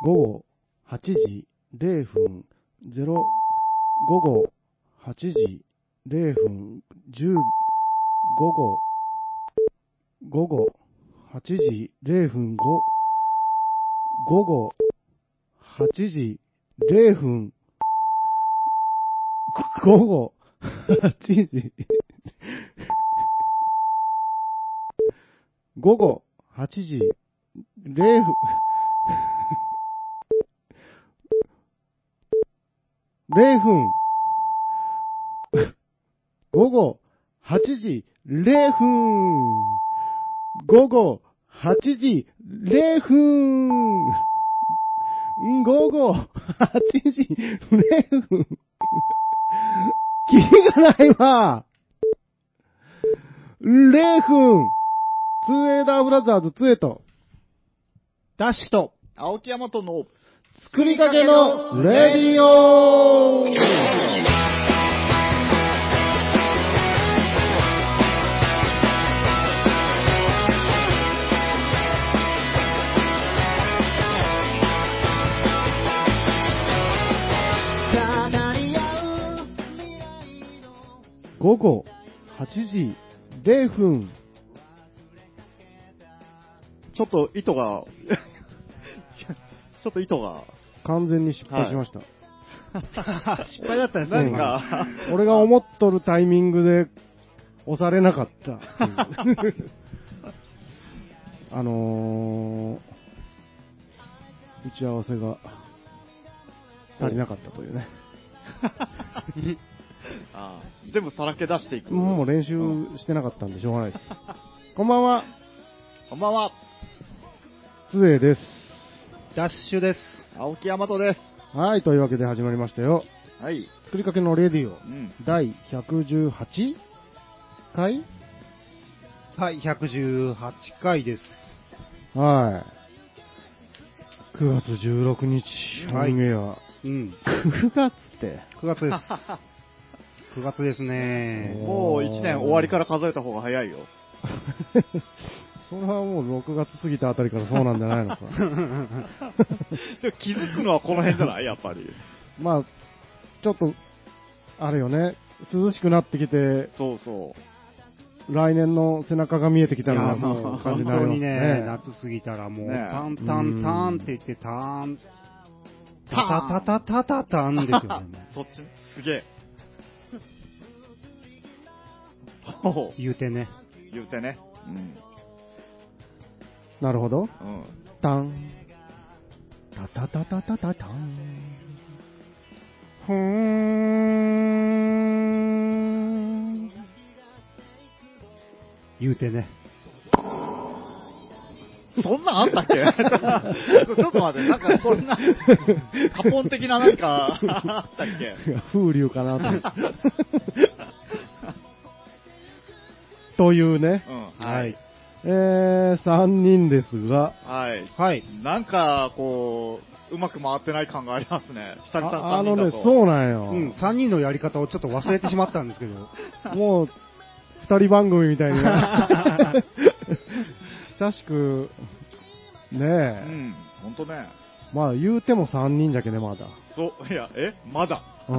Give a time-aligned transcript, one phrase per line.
[0.00, 0.44] 午後
[0.88, 1.44] 8時
[1.76, 2.44] 0分。
[2.94, 3.06] 0、
[4.08, 4.52] 午後
[5.04, 5.60] 8時
[6.08, 6.82] 0分。
[7.12, 7.34] 10、
[8.38, 8.78] 午後、
[10.30, 10.72] 午後
[11.32, 12.56] 8時0分。
[12.56, 12.80] 5、
[14.26, 14.74] 午後
[15.78, 16.40] 8時
[16.90, 17.52] 0分、
[19.82, 20.34] 午後
[20.88, 21.72] 8時、
[25.80, 26.22] 午後
[26.56, 26.98] 8時
[27.86, 28.34] 0分、
[33.30, 33.92] 0分、
[36.50, 36.98] 午後
[37.44, 38.04] 8時。
[38.26, 39.62] 0分、
[40.66, 41.20] 午後
[41.62, 42.26] 8時。
[42.64, 44.12] 0分、
[45.62, 46.26] 午後8
[47.10, 47.28] 時。
[47.70, 48.46] 0分、
[50.30, 50.42] キリ
[50.74, 51.66] がないわ
[53.60, 54.70] !0 分、
[55.44, 57.02] ツーエーダーブラザーズ2エと、
[58.38, 60.06] ダッシュと、青木山との、
[60.64, 63.46] 作りかけのレディオ
[81.38, 81.84] 午後
[82.38, 82.96] 8時
[83.44, 84.10] 0分。
[86.94, 90.44] ちょっと糸が、ょっと糸が、
[90.84, 92.00] 完全に失敗しました。
[93.44, 94.38] 失敗だったんです何ね。
[94.38, 96.86] か、俺が思っとるタイミングで
[97.66, 98.58] 押されなかった。
[101.50, 102.78] あのー、
[104.66, 105.38] 打ち合わせが
[107.00, 107.88] 足りなかったというね。
[110.34, 111.94] あー全部さらけ出していく。
[111.94, 112.54] もう練習
[112.98, 114.04] してなかったんでしょうがないです。
[114.74, 115.24] こんばんは、
[116.10, 116.52] こんばんは、
[117.90, 118.57] つえです。
[119.38, 120.00] ダッシュです。
[120.36, 121.56] 青木山とです。
[121.56, 123.04] はい、というわけで始まりましたよ。
[123.40, 123.68] はい。
[123.84, 125.12] 作りかけのレディオう、ん。
[125.24, 126.32] 第118
[127.72, 128.04] 回？
[129.36, 130.34] はい、118
[130.82, 131.22] 回です。
[132.18, 132.64] は
[134.34, 134.38] い。
[134.38, 135.44] 9月16日、
[135.94, 136.58] はいア。
[136.84, 137.14] うん。
[137.24, 138.94] 9月って？9月です。
[140.36, 141.54] 9月ですね。
[141.64, 143.76] もう1年終わりから数えた方が早いよ。
[145.68, 148.24] それはもう6月過ぎたあたりからそうなんじゃないのか。
[150.02, 151.90] でも気づくのはこの辺じゃないやっぱり。
[152.40, 152.64] まあ、
[153.42, 153.74] ちょっと、
[154.58, 155.16] あれよね、
[155.52, 157.34] 涼しくなってきて、そうそ
[158.30, 164.98] 来年の背中が見えてきたようなもう感じになります本当にねね。、夏過ぎたらもう、ねタンタンタンって言って、ターン、
[166.10, 168.26] タタタタタタタンですよね。
[168.32, 168.34] う。
[168.34, 168.56] そっち
[168.94, 169.24] すげえ。
[172.98, 173.48] 言うてね。
[173.92, 174.38] 言うてね。
[174.66, 175.07] うん。
[176.80, 177.22] なるほど。
[177.22, 177.28] うん。
[178.00, 178.32] タン。
[179.74, 180.90] タタタタタタタン。
[183.06, 183.14] ふー
[186.64, 186.70] ん。
[189.00, 189.48] 言うてね。
[192.00, 192.74] そんなんあったっけ？
[193.86, 195.18] ちょっと待って、なんかそんな、
[196.14, 198.36] カポン的な何かあったっけ？
[198.72, 199.72] 風流かなと。
[203.36, 204.04] というね、
[204.38, 204.46] うん。
[204.46, 204.76] はい。
[205.24, 207.84] えー、3人ですが、はい。
[207.96, 208.24] はい。
[208.42, 209.80] なんか、こ
[210.10, 211.76] う、うまく回ってない感がありますね。
[211.86, 212.72] 久々ああのね、う。
[212.72, 213.50] そうなんよ。
[213.50, 216.08] うん、3人のやり方をちょっと忘れてしまったんですけど。
[216.54, 216.88] もう、
[217.68, 219.54] 二人番組みたいにな。
[221.00, 221.70] 親しく、
[222.72, 223.54] ねうえ、ん。
[223.82, 224.28] ほんとね。
[224.72, 226.46] まあ言うても3人じゃけね、まだ。
[226.76, 227.54] そう、いや、え？
[227.72, 228.02] まだ？
[228.28, 228.36] うん。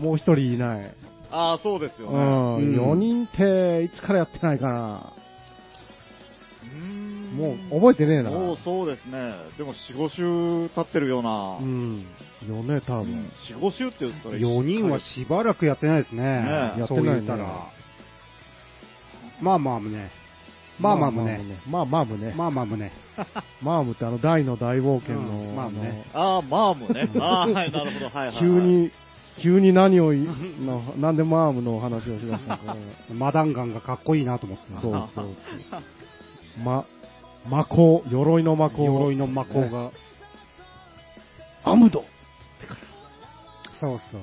[0.00, 0.94] もう一人いない。
[1.30, 2.18] ああ、そうですようね。
[2.18, 2.22] ん。
[2.24, 5.12] うん4人って、いつからやってないかな。
[7.32, 8.30] もう覚えてねえな。
[8.30, 9.34] もうそうですね。
[9.56, 10.08] でも4、5
[10.68, 11.58] 週経ってるような。
[11.60, 12.04] うん。
[12.48, 13.30] よね、多分。
[13.48, 16.22] 4、5週って言ったら4人はしばらくやってないですね。
[16.22, 17.68] ねえそう言ったら。
[19.40, 20.10] まあまあね。
[20.78, 21.40] まあまあもね。
[21.68, 22.34] まあまあもね。
[22.36, 22.92] まあまあもね。
[23.62, 27.08] まあも ってあの大の大冒険の、うんまあねああ、マームね。
[27.20, 28.06] ああ、はい、なるほど。
[28.06, 28.38] はいはい、はい。
[28.38, 28.46] 急。
[28.46, 28.90] に、
[29.42, 30.12] 急に何を
[30.98, 32.76] なんでマームの話をしだしたのか。
[33.12, 34.64] マダンガンがかっこいいなと思って。
[34.72, 35.80] そうそうそう。
[36.64, 36.84] ま、
[37.48, 38.84] 魔法、鎧の魔法。
[38.84, 39.70] 鎧の魔法ね。
[39.70, 39.90] が。
[41.64, 42.04] アムド
[43.80, 44.20] そうそう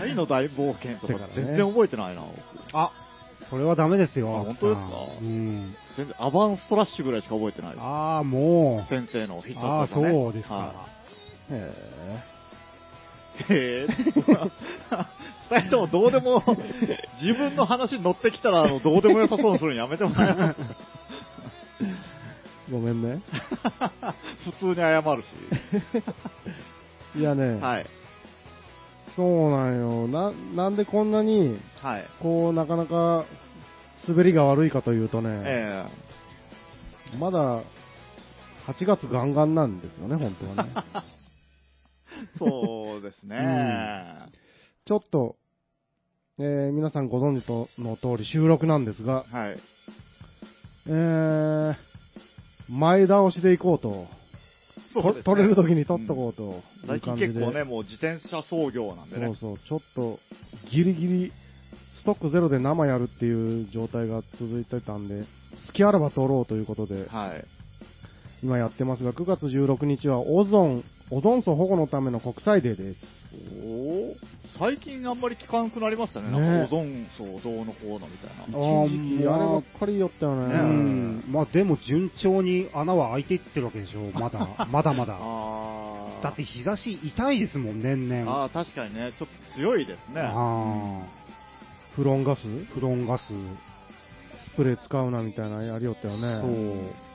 [0.00, 2.22] 大の大冒険とか全然覚えてないな。
[2.22, 2.56] 僕そう。
[2.74, 2.92] あ、
[3.50, 4.28] それはダメですよ。
[4.36, 4.88] あ本当ですか？
[5.20, 5.74] うん。
[5.96, 7.82] 全然、アバンストラッシュぐらいしか覚えてないです。
[7.82, 9.68] ああ、も先生の必殺う。
[9.68, 10.10] ああ、技ね。
[10.10, 10.54] そうですか。
[10.54, 10.86] は
[11.50, 12.22] へいへえ。
[15.50, 16.42] 二人ともどうでも、
[17.20, 20.64] 自分の話に乗ってきたら、あの、どうでもよさそうにするのやめてもらえますえ。
[22.72, 23.20] ごめんね。
[24.44, 25.26] 普通に謝るし。
[27.18, 27.86] いやね、はい。
[29.14, 30.08] そうなんよ。
[30.08, 32.04] な、なんでこんなに、はい。
[32.20, 33.24] こう、なかなか、
[34.08, 35.84] 滑りが悪いかというとね、え
[37.18, 37.60] まだ、
[38.66, 40.70] 8月ガンガンなんですよね、本当はね。
[42.22, 44.16] え そうですね。
[44.84, 45.36] ちょっと、
[46.38, 49.58] えー皆さんご存知との通り収録なんですが、はい。
[50.86, 51.76] えー、
[52.68, 53.90] 前倒しで行こうと。
[53.90, 54.22] ね
[54.94, 57.32] と取れる時に取っとこうという最近感じで。
[57.32, 59.26] 結構ね、もう自転車操業なんでね。
[59.26, 60.18] そうそう、ちょっと、
[60.70, 61.32] ギリギリ、
[62.00, 65.24] ストックゼロで生やるっていう状態が続いてたんで、
[65.66, 67.44] 隙あらば取ろうということで、はい。
[68.42, 72.98] 今やってますが、9月16日はオゾン、オゾン層保護のための国際デーです。
[73.64, 74.14] おー
[74.58, 76.28] 最近あんまり聞かなくなりましたね。
[76.28, 78.58] ねなんかオゾン層どうのこうのみたいな。
[78.58, 80.54] あー一時期あればっかりよったよね。
[80.54, 81.24] ううんん。
[81.32, 84.10] まあでも順調に穴は開いていってるわけでしょ。
[84.18, 85.16] まだ、 まだまだ。
[85.18, 88.44] あーだって日差し痛いですもん、年々。
[88.44, 90.20] あー、確かにね、ちょっと強いですね。
[90.22, 91.02] あ
[91.96, 92.40] フロンガス？
[92.40, 93.24] ーフロンガス。
[93.24, 96.40] スプレー使うなみたいなやりよったよね。
[96.42, 97.11] そう。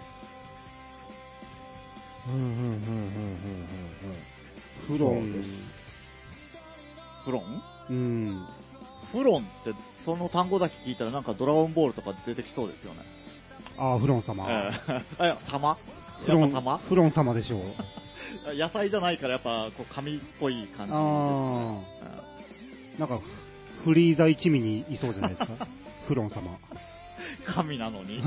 [2.27, 2.33] フ
[4.97, 5.47] ロンです。
[7.24, 8.45] フロンうん。
[9.13, 13.00] フロンって、その単語だけ聞いたらなんかドラゴンボールとか出てきそうですよね。
[13.77, 14.45] あーフロン様。
[14.50, 14.71] え
[15.19, 15.75] えあ、玉
[16.25, 17.62] フロンや玉フロン様でしょう。
[18.57, 20.88] 野菜じゃないからやっぱこう紙っぽい感じですね。
[20.88, 21.81] あ
[23.00, 23.21] なんか、
[23.85, 25.68] フリーザ一味にいそうじゃないですか。
[26.07, 26.41] フロン様。
[26.41, 26.77] うん
[27.45, 28.21] 神なのに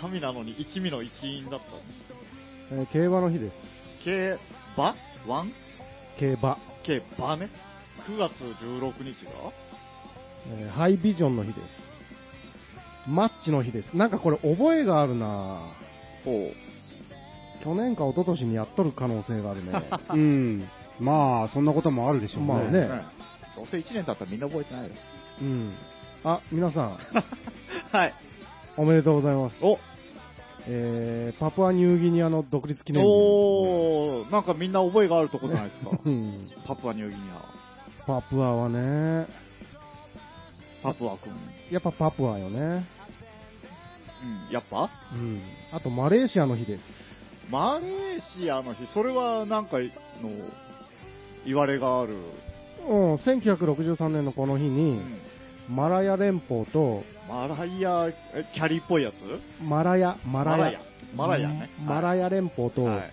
[0.00, 2.20] 神なのに一味の一員だったんです。
[2.72, 3.54] えー競馬の日です。
[4.04, 4.38] 競
[4.76, 4.94] 馬？
[5.26, 5.52] ワン？
[6.18, 6.58] 競馬。
[6.84, 7.48] 競馬ね。
[8.08, 8.32] 9月
[8.64, 9.30] 16日が？
[10.48, 11.60] えーハイビジョンの日です。
[13.10, 13.94] マッチの日です。
[13.94, 15.60] なんかこれ覚えがあるな
[16.24, 16.50] ほ
[17.62, 19.72] 去年か一昨年にやっとる可能性があるね。
[20.08, 20.68] うん。
[20.98, 22.46] まあ、そんなこともあるでしょうね。
[22.48, 23.04] まあね
[23.56, 24.90] どうせ1年経ったらみんな覚えてないよ。
[25.42, 25.72] うん。
[26.24, 26.98] あ、皆さん、
[27.92, 28.14] はい。
[28.76, 29.56] おめでとうございます。
[29.62, 29.78] お
[30.66, 33.08] えー、パプアニューギニアの独立記念日。
[33.08, 35.98] おー、なんかみんな覚えがあるとこじゃないですか。
[36.04, 36.50] うん。
[36.66, 37.22] パプアニューギニ
[38.06, 39.26] パプアはね、
[40.82, 40.88] ア。
[40.92, 41.32] パプア君。
[41.70, 42.58] やっぱパプアよね。
[44.22, 44.90] うん、やっぱ？
[45.12, 45.40] うん。
[45.72, 46.82] あとマレーシアの日です。
[47.50, 49.88] マレーシアの日、それはなんかの
[51.46, 52.14] 言われがある。
[52.88, 55.20] うん、1963年のこの日うに、ん。
[55.70, 58.12] マラヤ連邦と、マライア、え
[58.52, 59.14] キャリーっぽいやつ？
[59.62, 60.80] マラヤ、マラヤ、
[61.14, 63.04] マラヤねマラヤ連邦と、は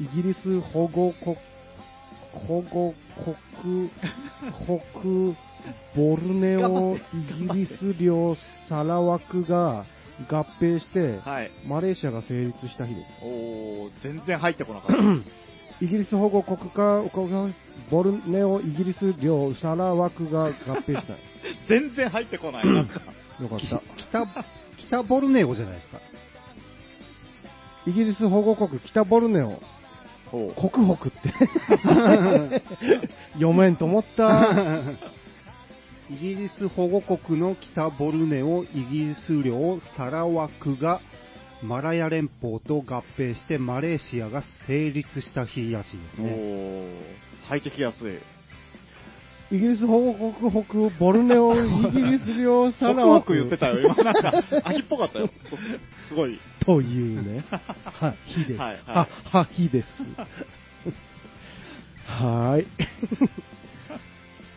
[0.00, 0.04] い。
[0.04, 1.36] イギリス保護国、
[2.32, 2.94] 保護
[3.62, 3.90] 国、
[4.66, 5.36] 北
[5.96, 7.00] ボルネオイ
[7.54, 8.36] ギリス領
[8.68, 9.86] サラワクが
[10.28, 11.50] 合併して、はい。
[11.66, 13.06] マレーシアが成立した日です。
[13.22, 14.96] おー、全然入ってこなかった。
[15.80, 17.02] イギリス保護国家、
[17.90, 20.50] ボルネオイギリス領サラワクが合
[20.86, 21.14] 併した。
[21.68, 22.66] 全然入ってこない。
[22.66, 23.82] よかった。
[23.96, 24.44] 北、
[24.76, 26.00] 北ボルネオじゃないですか。
[27.86, 29.60] イギリス保護国北ボルネオ。
[30.30, 31.34] 国北って。
[33.34, 34.82] 読めんと思った。
[36.10, 41.00] イギリス保護国の北ボルネオ、イギリス領サラワクが
[41.62, 46.30] マラヤ連邦と合併してマレーシアが成立した日らしいですおね。
[46.30, 48.18] ー、入ってきやすい。
[49.54, 53.80] イギリス保護国北ボルネオイギリス領サホラワク言ってたよ。
[53.80, 54.32] 今なんか、
[54.64, 55.28] 秋っぽかったよ。
[56.08, 56.40] すごい。
[56.60, 57.44] というね。
[57.84, 58.58] は、日です。
[58.58, 59.86] はいはいは、は、日です。
[62.06, 62.66] はーい。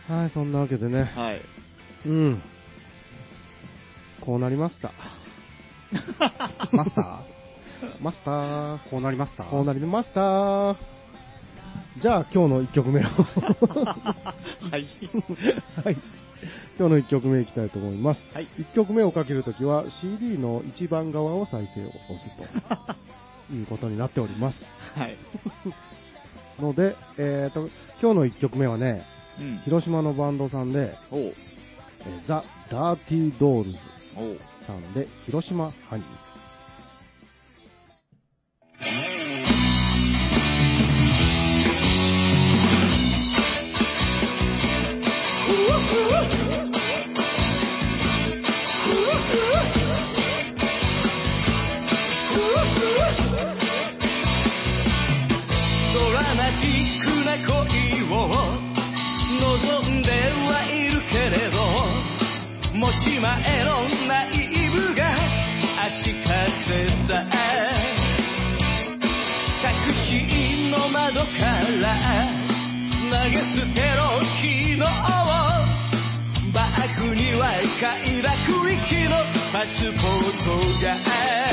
[0.08, 1.04] はい、そんなわけでね。
[1.14, 1.42] はい。
[2.06, 2.42] うん。
[4.22, 4.92] こうなりました。
[6.72, 8.02] マスター？
[8.02, 8.90] マスター？
[8.90, 9.44] こうなりました？
[9.44, 10.76] こうなりました。
[12.00, 13.04] じゃあ今日の1曲目を。
[13.08, 13.08] は
[14.76, 14.86] い。
[15.84, 15.96] はい。
[16.78, 18.20] 今日の1曲目いきたいと思います。
[18.34, 18.48] はい。
[18.58, 22.30] 1曲目をかけるときは CD の一番側を再生を押す
[23.48, 24.58] ということになっております。
[24.94, 25.16] はい。
[26.60, 27.68] ので、えーと、
[28.02, 29.04] 今日の1曲目はね、
[29.40, 29.58] うん。
[29.64, 30.94] 広島のバンドさんで、
[32.26, 33.78] ザ・ダーティードールズ。
[34.66, 36.25] さんで、広島ハニー。
[73.26, 73.32] バ
[76.70, 79.18] ッグには快楽行きの
[79.52, 81.45] パスポートがある。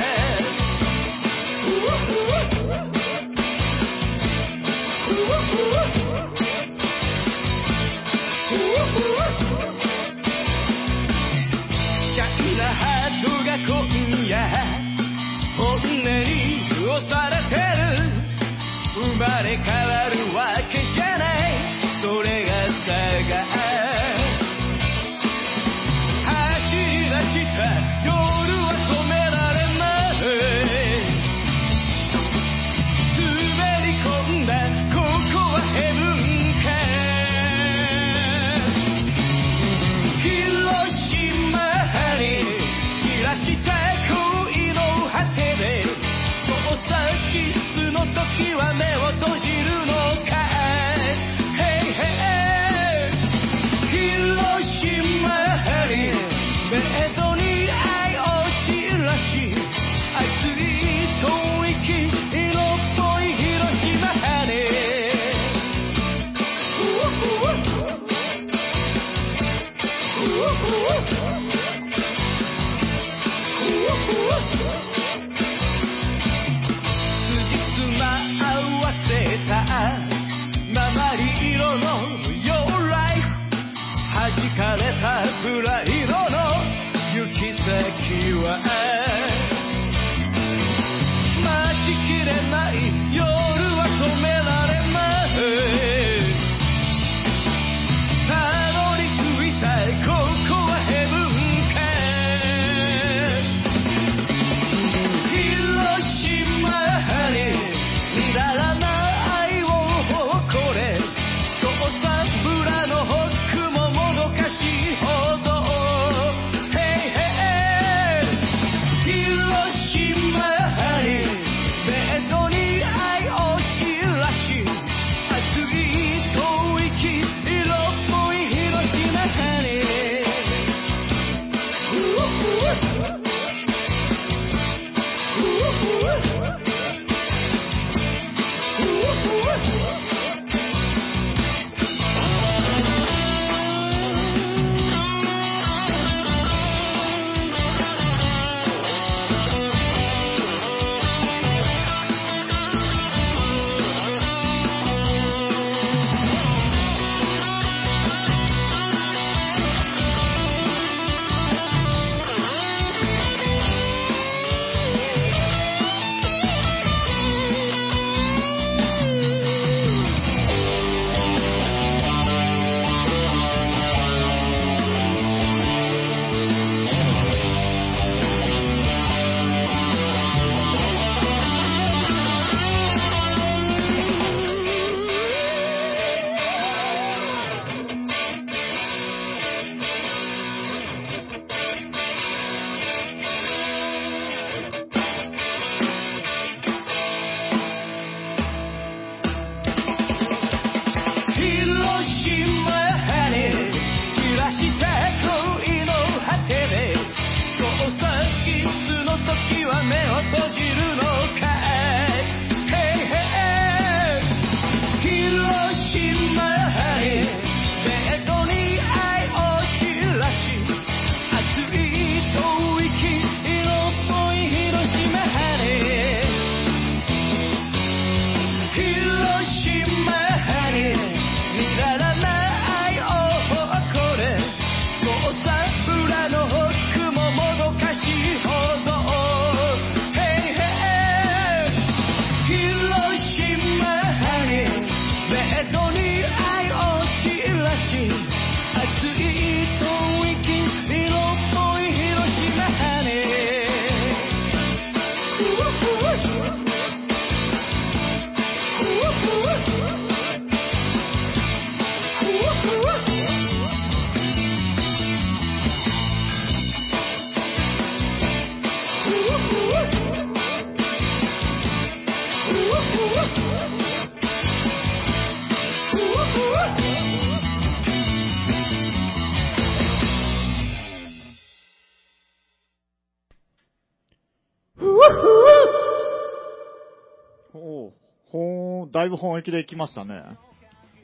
[289.03, 290.23] だいぶ本気で来ましたね。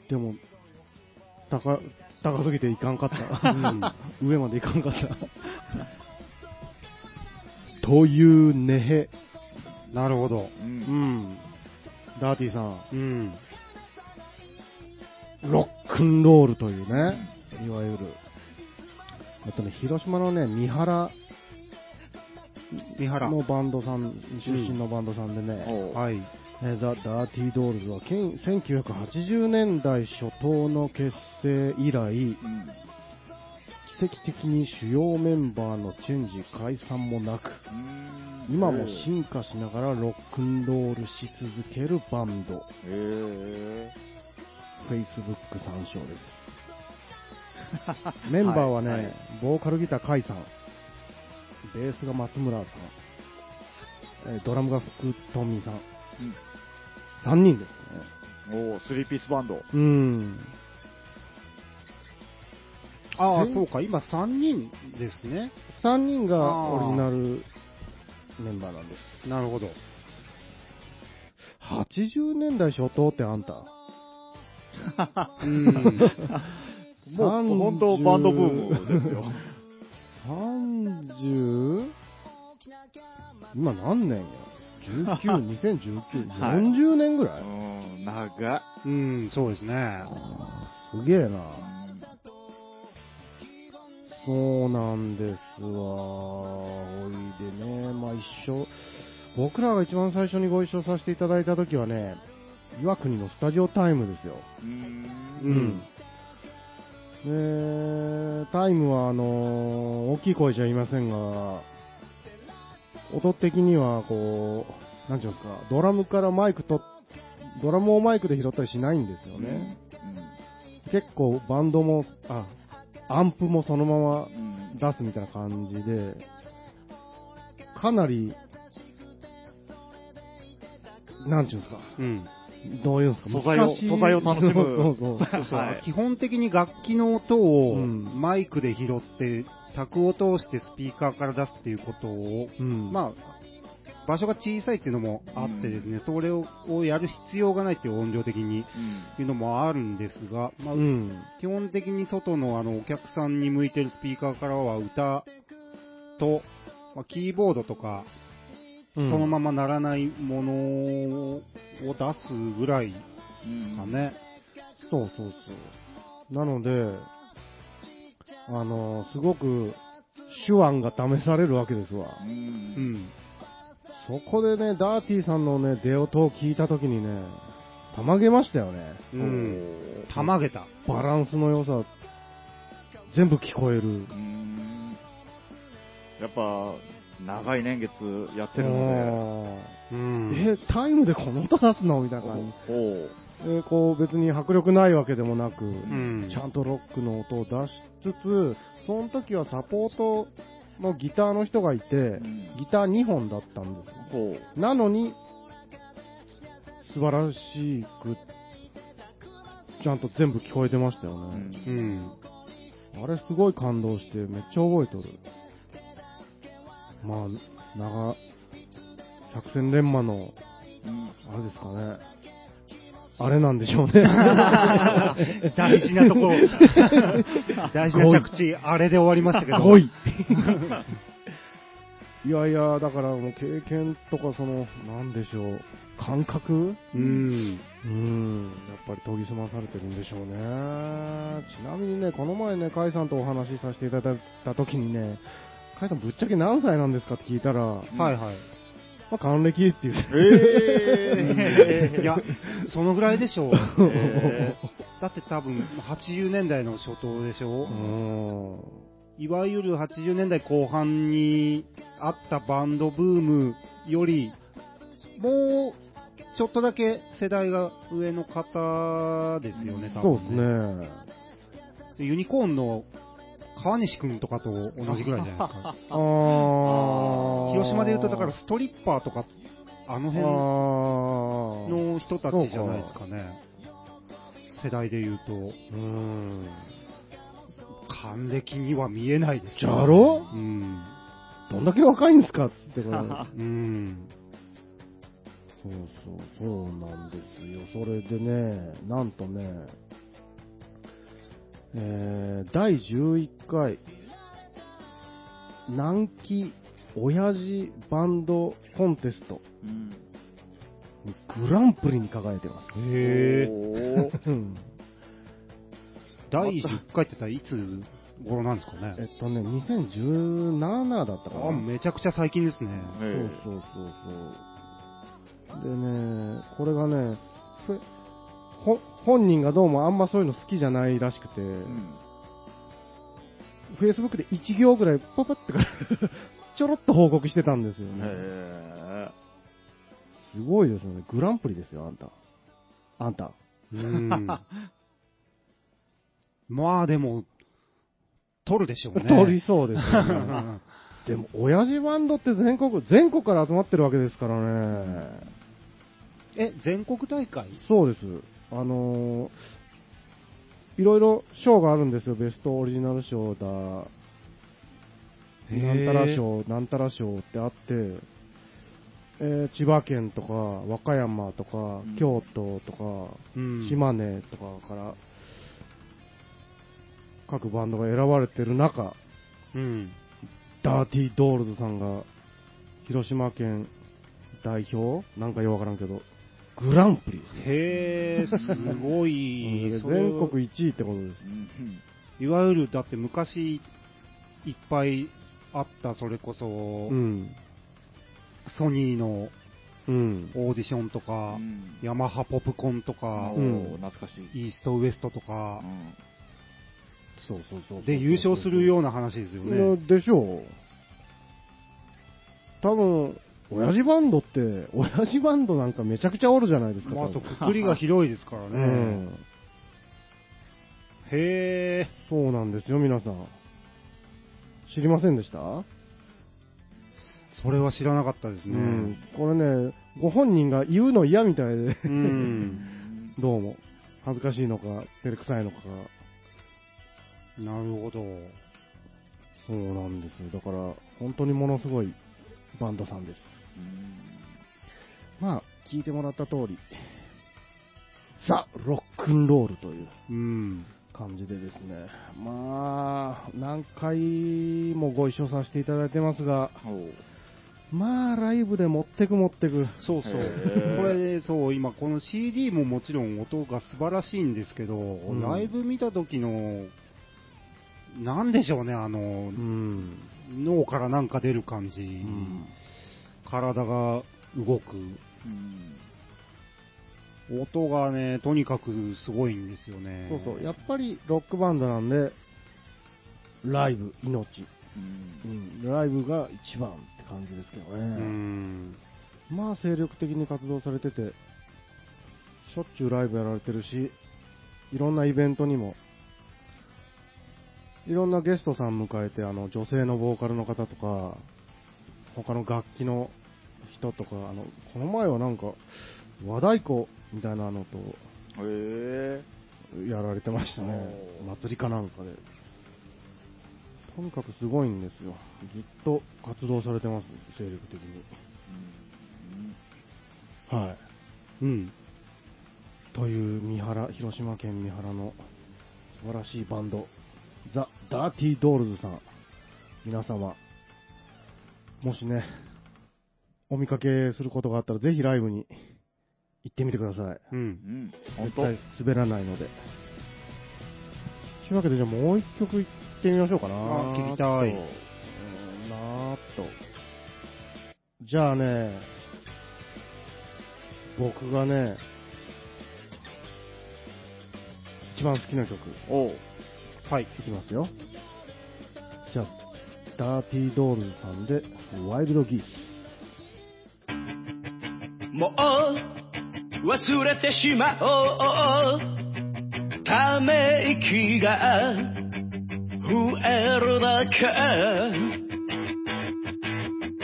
[0.08, 0.34] でも、
[1.50, 1.80] 高、
[2.22, 3.54] 高すぎていかんかった。
[4.24, 5.16] 上までいかんかった。
[7.86, 9.10] というねへ。
[9.92, 10.48] なるほど。
[10.62, 10.64] う。
[10.64, 11.38] うんん。
[12.22, 13.34] ダーティさん、うん。
[15.42, 17.18] ロックンロールというね、
[17.62, 17.98] いわゆる。
[19.46, 21.10] あとね、広島のね、三原
[22.98, 23.28] 三原。
[23.28, 26.39] のバンドさん、出身のバンドさんでね、おうはい。
[26.62, 31.12] えーザ・ダーティードールズはけん1980年代初頭の結
[31.42, 32.36] 成以来、うん。
[33.98, 37.50] 奇跡的に主要メンバーのチェンジ、解散もなく、
[38.48, 38.54] うん。
[38.54, 42.62] 今も進化しながらロックンロールし続けるバンド、
[44.90, 46.24] Facebook 参照です。
[48.30, 49.14] メンバーはね、はいはい。
[49.40, 50.44] ボーカルギター、甲斐さん、
[51.74, 52.66] ベースが松村さん、
[54.34, 55.80] えードラムが福富さん
[57.24, 57.74] 3人ですね。
[58.52, 59.62] おおスリーピースバンド。
[59.72, 60.38] うん。
[63.18, 63.80] ああ、えそうか。
[63.80, 65.52] 今3人ですね。
[65.82, 67.16] 3人がオリジナル
[68.38, 69.28] メンバーなんです。
[69.28, 69.68] なるほど。
[71.60, 73.64] 80年代初頭ってあんた。
[75.42, 75.64] うん。
[77.16, 79.24] もう本当バンドブームですよ。
[80.26, 81.90] 30?
[83.54, 84.24] 今何年や
[84.80, 88.62] ?19、2019、 はい40年ぐらい、うん、長っ。
[88.84, 90.02] うん、そうですね。
[90.92, 91.70] すげえな。
[94.26, 95.68] そうなんですわ。
[95.68, 97.12] おい
[97.58, 98.66] でね、まあ一緒、
[99.36, 102.16] 僕らが一番最初にご一緒させていただいた時はね、
[102.82, 104.36] 岩国のスタジオタイムですよ。
[104.62, 105.06] うん。
[105.42, 105.82] うん。
[108.44, 111.60] で、タイムは、あのー大きい声じゃ言いませんが、
[113.12, 114.66] 音的には、こ
[115.08, 116.80] う、なんていうんですか、ドラムからマイクと、
[117.62, 119.76] ドラムをマイクで拾ったりしないんですよね。
[120.90, 122.46] 結構バンドも、あ、
[123.08, 124.50] アンプもそのままうん。
[124.78, 126.16] 出すみたいな感じで、
[127.80, 128.32] かなり、
[131.26, 132.24] なんていうんですか、うん。
[132.82, 134.52] どういうんですか、素材を素材を楽しむ。
[134.54, 138.20] そうそうそう基本的に楽器の音をうん。
[138.20, 149.22] マイクで拾って、卓を通してスピーカーから出すっていうことを、うん、まあ、場所が小さいっていうのもあってですね、それををやる必要がないっていう音量的にうん。
[149.22, 155.24] いうのもあるんですが、まあうん、基本的に外のあのお客さんに向いてるスピーカーからは歌
[156.18, 156.42] と、
[156.96, 161.40] まあ、キーボードとか、うんそのまま鳴らないものを
[161.80, 161.94] 出
[162.26, 164.12] すぐらいですかね。
[164.90, 166.34] そうそうそう。
[166.34, 166.98] なので、
[168.52, 169.72] あの、すごく
[170.46, 172.08] 手腕が試されるわけですわ。
[172.22, 172.24] う。
[172.24, 173.08] うんん。
[174.08, 177.22] そこでね、ダーティーさんのね、出音を聞いたときにね、
[177.94, 178.94] たまげましたよね。
[179.14, 180.04] うん。
[180.12, 180.64] たまげた。
[180.88, 181.84] バランスの良さ、
[183.14, 183.82] 全部聞こえる。
[183.82, 184.96] うん。
[186.20, 186.74] やっぱ、
[187.24, 187.90] 長い年月
[188.36, 189.58] やってるの
[189.92, 190.34] ううんん。
[190.34, 192.00] え、タイムでこの音出すの？
[192.00, 192.72] みたいな感じ。
[193.44, 197.72] で、こう別に迫力ないわけでもなく、んちゃんとロックの音を出し
[198.02, 200.28] つつ、その時はサポート
[200.80, 204.36] のギターの人がいて、うんギター2本だったんですよ。
[204.56, 205.14] なのに、
[206.92, 208.16] 素晴らしく、
[209.82, 211.62] ちゃんと全部聞こえてましたようね。
[211.66, 212.12] うん。
[213.02, 215.18] あれすごい感動して、めっちゃ覚えとる。
[217.02, 218.16] まあ、長、
[219.34, 222.19] 百戦錬磨の、うんあれですかね。
[223.22, 223.92] あれなんでしょうね。
[225.54, 226.30] 大事なところ、
[227.74, 229.58] 大事な着地、あれで終わりましたけど。
[229.62, 229.90] ごい。
[232.26, 235.60] いやいや、だからもう経験とか、その、なんでしょう、
[235.98, 236.74] 感覚？
[236.94, 237.58] うん。
[237.84, 240.32] うん、やっぱり研ぎ澄まされてるんでしょうね。
[241.48, 245.18] ちなみにね、この前ね、甲斐さんとお話しさせていただいたときにね、
[245.78, 248.59] 甲斐さんぶっちゃけ何歳なんですかって聞いたら、まはいはい。
[249.10, 249.94] あ、還暦っていう。
[250.14, 252.18] ええ いや、
[252.68, 253.52] そのぐらいでしょう。
[253.90, 254.54] え
[255.00, 257.64] だって多分、80年代の初頭でしょ
[259.18, 259.22] うん。
[259.22, 261.64] いわゆる80年代後半に
[261.98, 263.54] あったバンドブーム
[263.86, 264.32] より、
[265.18, 271.10] もう、ちょっとだけ世代が上の方ですよね、多そう分、ですね。
[271.98, 272.84] でユニコーンの
[273.62, 275.74] 川西くんとかと同じぐらいじゃないですか。
[277.52, 279.24] 広島で言うと、だからストリッパーとか、
[279.86, 280.24] あの辺
[281.74, 283.40] の人たちじゃないですかね。
[284.62, 286.46] 世代で言うと、うん。
[287.88, 290.22] 還暦には見えないですじゃろ？
[290.32, 290.82] うん。
[291.50, 292.96] どんだけ若いんですかってこれ
[293.38, 294.08] うん。
[295.62, 295.72] そう
[296.04, 297.60] そう、そうなんですよ。
[297.72, 299.66] それでね、なんとね、
[301.74, 303.78] えー、第11回、
[305.68, 306.52] 南紀
[306.96, 309.90] 親父バンドコンテストうん。
[311.04, 311.14] に
[311.46, 312.66] グランプリに輝いてます。
[312.78, 314.10] へえ。
[316.30, 317.82] 第10回ってたらいつ
[318.28, 318.94] 頃なんですかね？
[318.98, 321.48] えっとね、2017だったかな。
[321.48, 322.70] あ、めちゃくちゃ最近ですね。
[323.00, 325.70] えそうそうそうそう。
[325.70, 327.16] でね、これがね、
[329.04, 331.34] 本人がどうもあんまそういうの好きじゃないらしくて。
[333.78, 335.66] フェイスブックで1行ぐらいパパってから
[336.56, 338.02] ちょろっと報告してたんですよね。
[338.04, 339.08] へ
[340.34, 341.02] すごいですよね。
[341.10, 342.10] グランプリですよ、あんた。
[342.98, 343.32] あんた。
[343.72, 344.08] うん。
[346.48, 347.24] まあでも、
[348.44, 349.08] 取るでしょうね。
[349.08, 350.60] 取りそうですよね。
[351.06, 355.20] でも、親父バンドって全国、全国から集まってるわけですからね。
[356.36, 357.48] え、全国大会？
[357.66, 358.06] そうです。
[358.52, 359.30] あのー
[360.78, 362.14] いろいろ賞があるんですよ。
[362.14, 363.84] ベストオリジナル賞だ、な
[365.74, 367.56] んたら賞、なんたら賞ってあって、
[369.20, 373.68] えー千葉県とか、和歌山とか、うん京都とか、うん。
[373.68, 374.94] 島根とかから、
[377.28, 378.94] 各バンドが選ばれてる中、
[379.54, 379.90] うん。
[380.62, 382.04] ダーティードールズさんが、
[382.84, 383.68] 広島県
[384.42, 385.04] 代表？
[385.20, 386.00] なんかよくわからんけど、
[386.62, 387.42] グランプリですね。
[387.46, 388.36] へえ、す
[388.80, 389.70] ごうい。
[389.80, 391.14] 全国1位ってことです。
[392.22, 393.60] いわゆる、だって昔、
[394.44, 395.08] いっぱい
[395.52, 396.46] あった、それこそ、
[396.90, 397.30] うん。
[398.48, 399.30] ソニーの
[399.88, 400.30] うん。
[400.34, 404.44] オーディションとか、うんヤマハポプコンとかお、うんー懐かしい。
[404.44, 405.94] イーストウエストとかう、ん
[407.26, 407.82] そうそうそう。
[407.84, 409.56] で優勝するような話ですよね。
[409.56, 410.44] うんでしょう。
[412.62, 413.18] 多分、
[413.52, 416.94] 親父バンドって、親父バンドなんかめちゃくちゃおるじゃないですか。
[416.94, 418.48] まあ、とくくりが広いですからね。
[418.50, 419.18] うん。
[421.12, 423.26] へえ、そうなんですよ、皆さん。
[424.72, 425.64] 知りませんでした、
[427.42, 428.54] それは知らなかったですね。
[428.54, 428.96] うん。
[429.16, 431.76] これね、ご本人が言うの嫌みたいで、う。
[431.84, 433.14] うんん。
[433.18, 433.56] どうも。
[434.04, 435.56] 恥ずかしいのか、照れくさいのか
[437.38, 437.52] が。
[437.52, 438.00] なるほど。
[439.46, 440.30] そうなんですよ。
[440.32, 441.92] だから、本当にものすごい
[442.60, 443.39] バンドさんです。
[445.20, 446.58] まあ、聞いてもらった通り、
[448.28, 450.66] ザ・ロックンロールといううん。
[450.92, 451.86] 感じでですね、
[452.22, 456.50] まあ、何回もご一緒させていただいてますが、
[457.70, 459.66] まあ、ライブで持ってく持ってく。
[459.78, 460.12] そうそう。
[460.76, 466.66] これ、そう、今、この CD ももちろん音が素晴らしいんですけど、んライブ見た時の、
[467.98, 469.98] なんでしょうね、あのう、ん。
[470.36, 472.46] 脳からなんか出る感じ、うん
[473.30, 474.02] 体が
[474.36, 475.76] 動く、うん。
[477.42, 478.72] 音がね、とにかく
[479.04, 480.08] すごいんですよね。
[480.08, 480.44] そうそう。
[480.44, 482.12] やっぱりロックバンドなんで、
[483.44, 484.44] ライブ、命。
[484.76, 484.80] う
[485.28, 485.72] んうん。
[485.72, 487.80] ライブが一番って感じですけどね。
[487.80, 488.74] うん。
[489.30, 491.12] まあ精力的に活動されてて、
[492.54, 493.92] しょっちゅうライブやられてるし、
[494.72, 495.76] いろんなイベントにも、
[497.86, 501.16] いろんなゲストさん迎えて、あの、女性のボーカルの方とか、
[502.16, 503.10] 他の楽器の
[503.72, 505.52] 人とか、あの、この前はなんか、
[506.26, 507.78] 和太鼓みたいなのと。
[509.88, 510.74] やられてましたね
[511.26, 512.10] 祭りかなんかで。
[513.94, 515.14] とにかくすごいんですよ。
[515.52, 517.06] ずっと活動されてます、
[517.38, 518.02] 精力的に。
[520.48, 521.44] はい。
[521.44, 521.72] うん。
[522.92, 525.12] という三原、広島県三原の
[526.00, 526.88] 素晴らしいバンド、
[527.54, 529.00] ザ・ダーティードールズさん。
[529.84, 530.34] 皆様、
[531.82, 532.24] もしね、
[533.52, 535.44] お見かけすることがあったらぜひライブに
[536.44, 537.04] 行ってみてください。
[537.04, 537.20] う。
[537.32, 537.92] うんん。
[538.16, 539.46] 本当絶対滑らないので。
[541.48, 543.54] というわけで、じゃあもう一曲行ってみましょうかな。
[543.54, 543.58] あ
[543.96, 546.44] 聞きたいとうんなーっと。
[548.02, 548.78] じゃあね、
[550.96, 551.76] 僕がね、
[554.96, 555.58] 一番好きな曲、
[555.88, 556.10] おう。
[556.88, 557.02] はい。
[557.02, 557.66] いきますよ。
[559.12, 559.26] じゃあ、
[559.98, 561.42] ダーティードールズさんで、
[561.88, 562.69] ワイルドギース。
[565.12, 568.80] もう忘れてしまおう。
[569.84, 571.74] ため息が。
[572.90, 574.16] 増えるだけ。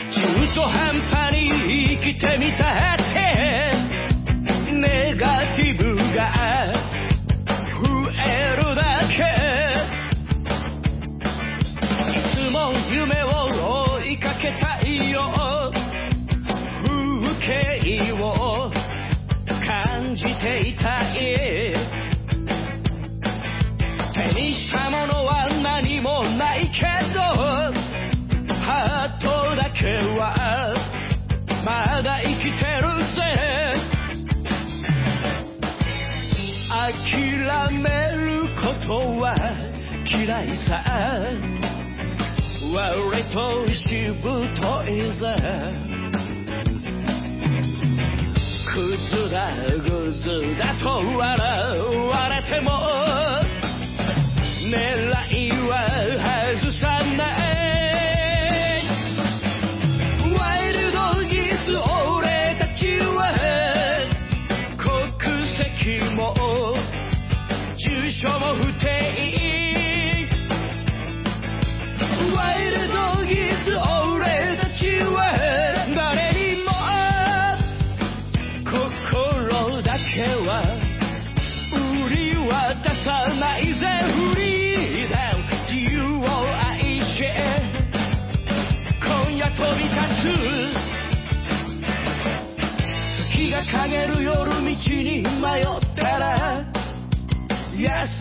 [0.09, 0.21] 中
[0.53, 3.17] 途半端に生きてみたって。
[4.73, 6.76] ネガティブが。
[20.47, 21.73] ていたい
[24.13, 26.83] 手にしたものは何もないけ
[27.13, 27.19] ど
[28.55, 30.73] ハートだけは
[31.65, 33.17] まだ生きてるぜ
[36.69, 39.35] 諦めることは
[40.09, 40.71] 嫌いさ。
[42.69, 44.25] 割としぶ
[44.59, 45.23] といぜ
[48.73, 48.75] く
[49.09, 49.39] ずら
[50.23, 52.71] ズだと笑われても
[54.69, 55.36] 狙い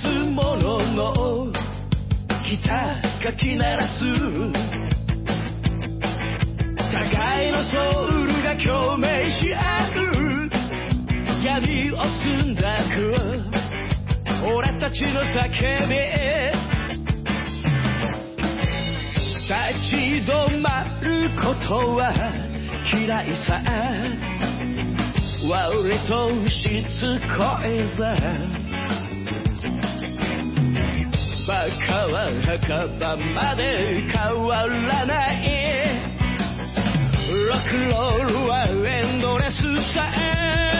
[0.06, 1.50] 安物の
[2.48, 4.04] ギターがき鳴らす
[6.92, 7.74] 互いのソ
[8.14, 9.58] ウルが共鳴し合
[9.96, 10.48] う
[11.44, 12.96] 闇を澄んだく
[14.46, 15.96] 俺たちの叫び
[19.42, 19.54] 立
[19.90, 22.12] ち止まることは
[22.94, 23.60] 嫌いさ
[25.48, 28.55] 割としつこいぜ。
[31.46, 36.02] バカは墓場まで変わらない。
[37.30, 39.54] ロックロールはエンドレス
[39.94, 40.75] さえ。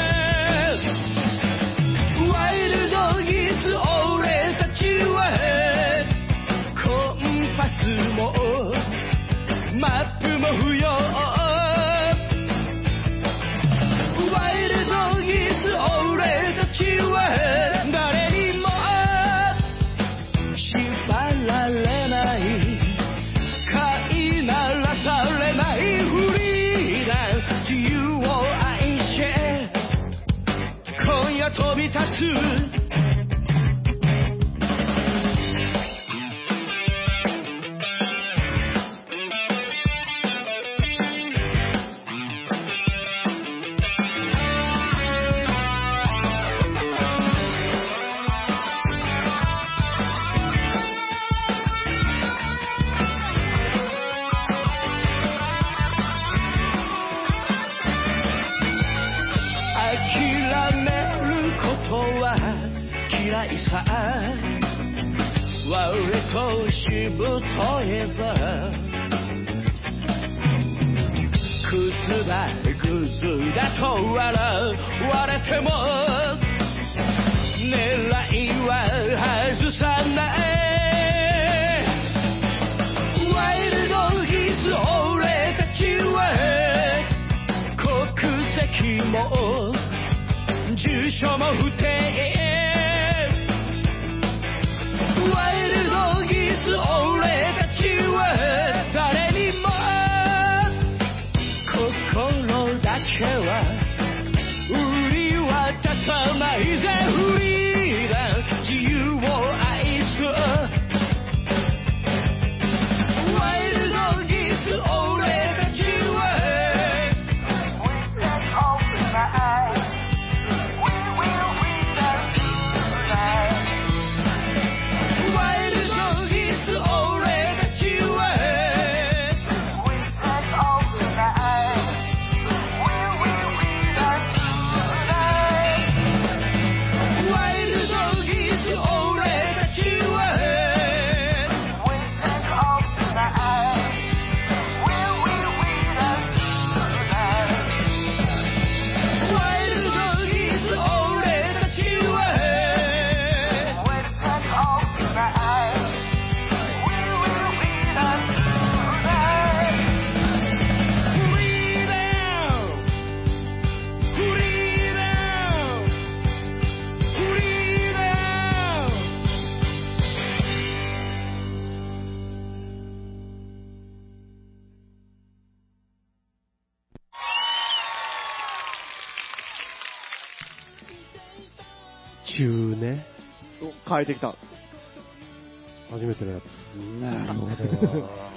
[61.77, 62.37] ことは
[63.11, 63.85] 嫌いさ。
[65.69, 68.23] 割としぶといぜ
[71.69, 72.49] クズだ
[72.81, 73.19] グズ
[73.53, 73.83] だと
[74.15, 74.17] 笑
[75.11, 75.69] われても。
[77.59, 77.75] 狙
[78.33, 78.71] いは
[79.59, 79.83] 外さ
[80.15, 80.39] ない。
[83.35, 85.81] ワイルドギス俺たち
[86.15, 86.17] は。
[87.77, 87.85] 国
[88.55, 89.66] 籍も
[91.19, 92.36] 所も不定
[182.37, 183.05] 中ね。
[183.63, 184.35] お変えてきた。
[185.91, 186.45] 初めてのやつ。
[187.01, 187.49] なるほ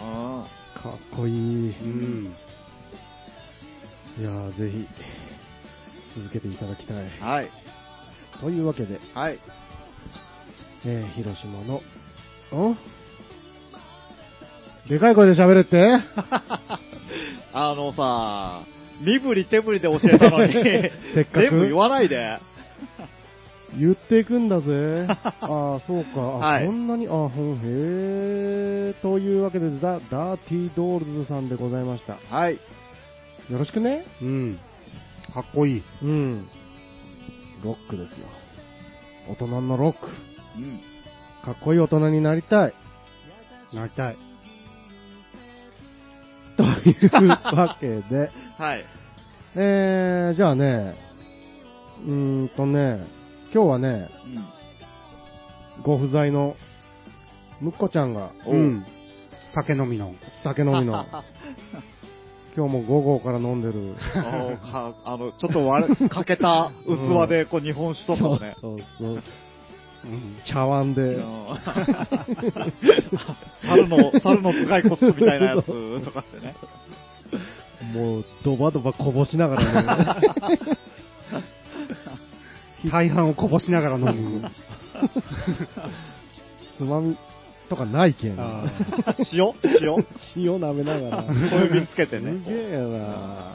[0.02, 0.48] あ
[0.80, 1.34] かっこいい。
[1.34, 2.36] うん。
[4.20, 4.88] いやー、ぜひ、
[6.16, 6.98] 続けていただきたい。
[6.98, 7.50] ーはい。
[8.40, 9.40] というわけで、はい。
[10.86, 11.82] えー、広島の、
[12.72, 12.78] ん？
[14.88, 16.00] でかい声で喋れって？
[17.54, 18.62] あのさ、
[19.02, 20.54] 身振り手振りで教えたのに、
[21.14, 22.40] せっかく全部言わないで。
[23.80, 25.08] 言っていくんだぜ。
[25.08, 26.22] ああ、そうか。
[26.22, 28.94] あはいこんなに、あほん、へー。
[29.02, 32.18] というわけで、ザ・ダーティードールズさんでございました。
[32.30, 32.60] はい。
[33.50, 34.06] よろしくね。
[34.22, 34.60] うん。
[35.34, 35.84] かっこいい。
[36.04, 36.48] うん。
[37.64, 38.28] ロックですよ。
[39.30, 40.08] 大人のロック。
[40.58, 40.80] うん。
[41.46, 42.74] かっこいい大人になりたい。
[43.74, 44.18] なりたい。
[46.58, 48.86] というわけで、 はい。
[49.56, 50.96] えー、じゃあね、
[52.06, 53.19] うーんとね、
[53.52, 54.10] 今日はね、
[55.78, 55.84] うん。
[55.84, 56.56] ご不在の、
[57.60, 58.86] むっこちゃんがおうん。
[59.56, 60.14] 酒飲みの。
[60.44, 61.04] 酒飲みの、
[62.56, 63.96] 今日も午後から飲んでる。
[64.16, 68.56] ああの、ちょっと割れ かけた器で、こう、日本酒とかをね。
[68.62, 69.24] そうそう
[70.06, 70.38] うん。
[70.46, 71.26] 茶碗で、うん
[73.68, 76.56] 猿の、猿の頭蓋骨みたいなやつとかってね。
[77.94, 80.78] もうドバドバこぼしながらね、
[82.92, 84.50] 大半をこぼしながら飲む。
[86.78, 87.18] つまみ
[87.70, 88.40] とかないけん。
[88.40, 88.64] あ
[89.34, 89.54] 塩？
[89.82, 89.96] 塩？
[90.36, 91.24] 塩舐めながら。
[91.24, 91.32] 小
[91.76, 92.40] 指つけてすね。
[92.46, 93.52] げえな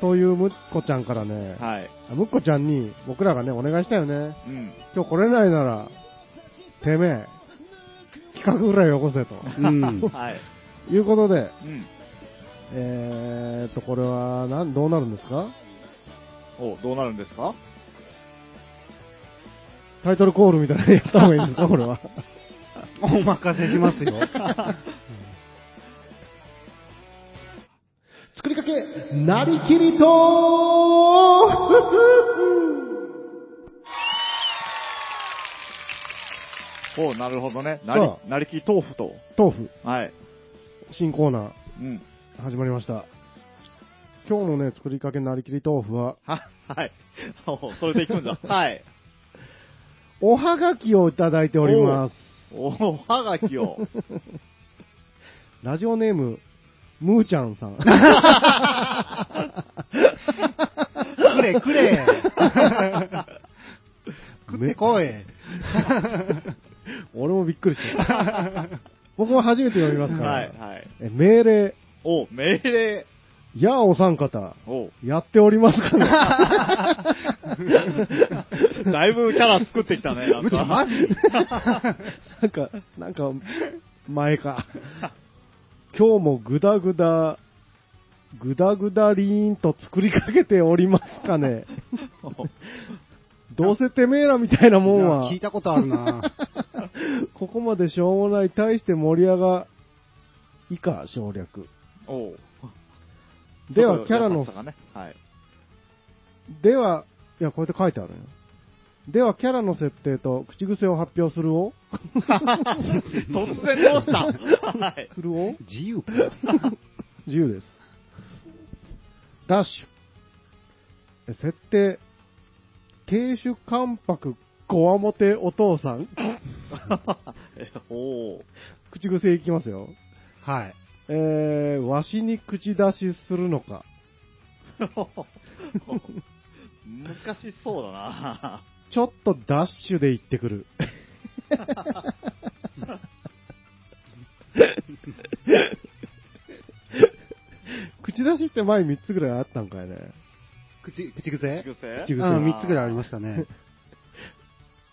[0.00, 1.88] そういうむっこちゃんからね、はい。
[2.10, 4.36] あむっこちゃんに僕らがね、お願いしたよね。
[4.46, 4.72] うん。
[4.94, 5.88] 今日来れないなら、
[6.82, 7.26] てめえ、
[8.34, 9.36] 企画ぐらいよこせと。
[9.58, 10.00] うん。
[10.12, 10.40] はい。
[10.92, 11.86] いうことで、うん。
[12.74, 15.46] えーっと、これは、なん、どうなるんですか？
[16.58, 17.54] おどうなるんですか？
[20.04, 21.98] タイトルコールみたいなのやった方がいいんですかこれは。
[23.00, 24.12] お任せしますよ。
[28.36, 30.04] 作りかけ、なりきりと
[36.96, 37.80] おなるほどね。
[37.86, 39.14] なさり、なりき豆腐と。
[39.38, 40.12] 豆腐、はい。
[40.90, 42.02] 新コーナー、うん。
[42.42, 43.06] 始まりました。
[44.28, 46.92] 今日のね、作りかけなりきり豆腐は、は、 はい。
[47.46, 48.38] おそれで行くんだ。
[48.46, 48.84] はい。
[50.20, 52.14] おはがきをいただいております。
[52.52, 52.70] お、
[53.08, 53.78] はがきを。
[55.62, 56.38] ラジオネーム、
[57.00, 57.76] むーちゃんさん。
[57.76, 57.84] く
[61.42, 62.06] れくれ。
[64.46, 65.10] 食ってこい。
[67.14, 68.68] 俺もびっくりした。
[69.16, 70.30] 僕も初めて読みますから。
[70.30, 70.88] はい、はい。
[71.00, 71.74] え命令、
[72.04, 73.06] お、命令。
[73.62, 76.04] やあお三方、おやっておりますかね
[78.90, 80.64] だいぶキャラ作ってきたね、なんか。
[80.64, 80.92] マジ？
[81.32, 83.30] なんか、なんか、
[84.08, 84.66] 前か。
[85.96, 87.38] 今日もぐだぐだ、
[88.40, 91.64] ぐだぐだりーんと作りかけておりますかね。
[93.54, 96.32] どうせてめえらみたいなもんは聞い、たことあるな。
[97.34, 99.68] ここまでしょうもない、大して盛り上が、
[100.70, 101.68] 以下省略。
[102.08, 102.38] おう
[103.70, 104.74] では、キャラのね。
[104.92, 105.16] はい。
[106.62, 107.04] では、
[107.40, 108.18] いや、こうやって書いてあるよ。
[109.08, 111.72] では、キャラの設定と口癖を発表するを
[112.14, 114.26] 突然どうした？
[114.78, 115.10] はい。
[115.14, 116.12] するを自由か。
[117.26, 117.66] 自由です。
[119.46, 119.86] ダッシュ。
[121.28, 121.98] え設定。
[123.06, 124.34] 亭主関白、
[124.66, 126.08] こわもてお父さん。
[128.90, 129.90] 口癖いきますよ。
[130.42, 130.74] はい。
[131.08, 133.84] えー、わしに口出しするのか。
[136.86, 140.66] 難しそうだなちょっとダッシュで行ってくる。
[148.02, 149.96] 口出しって前3つぐらいあったんかいね。
[150.82, 151.62] 口、口癖？
[151.62, 152.04] 口癖？
[152.06, 153.46] 口癖うん、3つぐらいありましたね。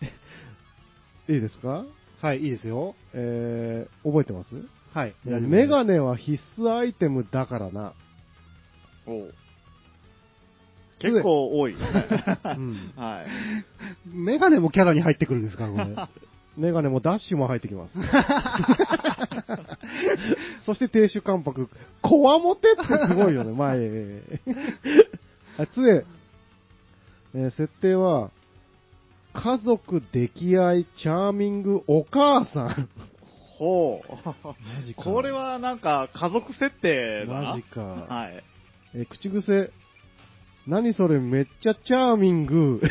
[1.29, 1.85] いいですか？
[2.21, 2.95] はい、いいですよ。
[3.13, 4.49] えー、覚えてます？
[4.93, 5.15] はい。
[5.25, 7.93] メガネは必須アイテムだからな。
[9.07, 9.33] おう
[10.99, 11.79] 結構多い、ね。
[12.45, 12.93] うん。
[12.95, 13.27] はい。
[14.05, 15.87] メガネもキャラに入ってくるんですか、これ。
[16.57, 17.93] メガネもダッシュも入ってきます。
[20.65, 21.69] そして亭主関白、
[22.01, 23.77] こわもてってすごいよね、前。
[25.57, 26.05] あ、つえ、
[27.33, 28.31] えー設定は、
[29.33, 32.89] 家族溺愛チャーミングお母さん。
[33.61, 34.07] ほう。
[34.43, 37.41] マジかこれはなんか家族設定だな。
[37.51, 37.81] マジか。
[37.81, 38.43] はい。
[38.95, 39.71] えー口癖、
[40.65, 42.81] 何それめっちゃチャーミング。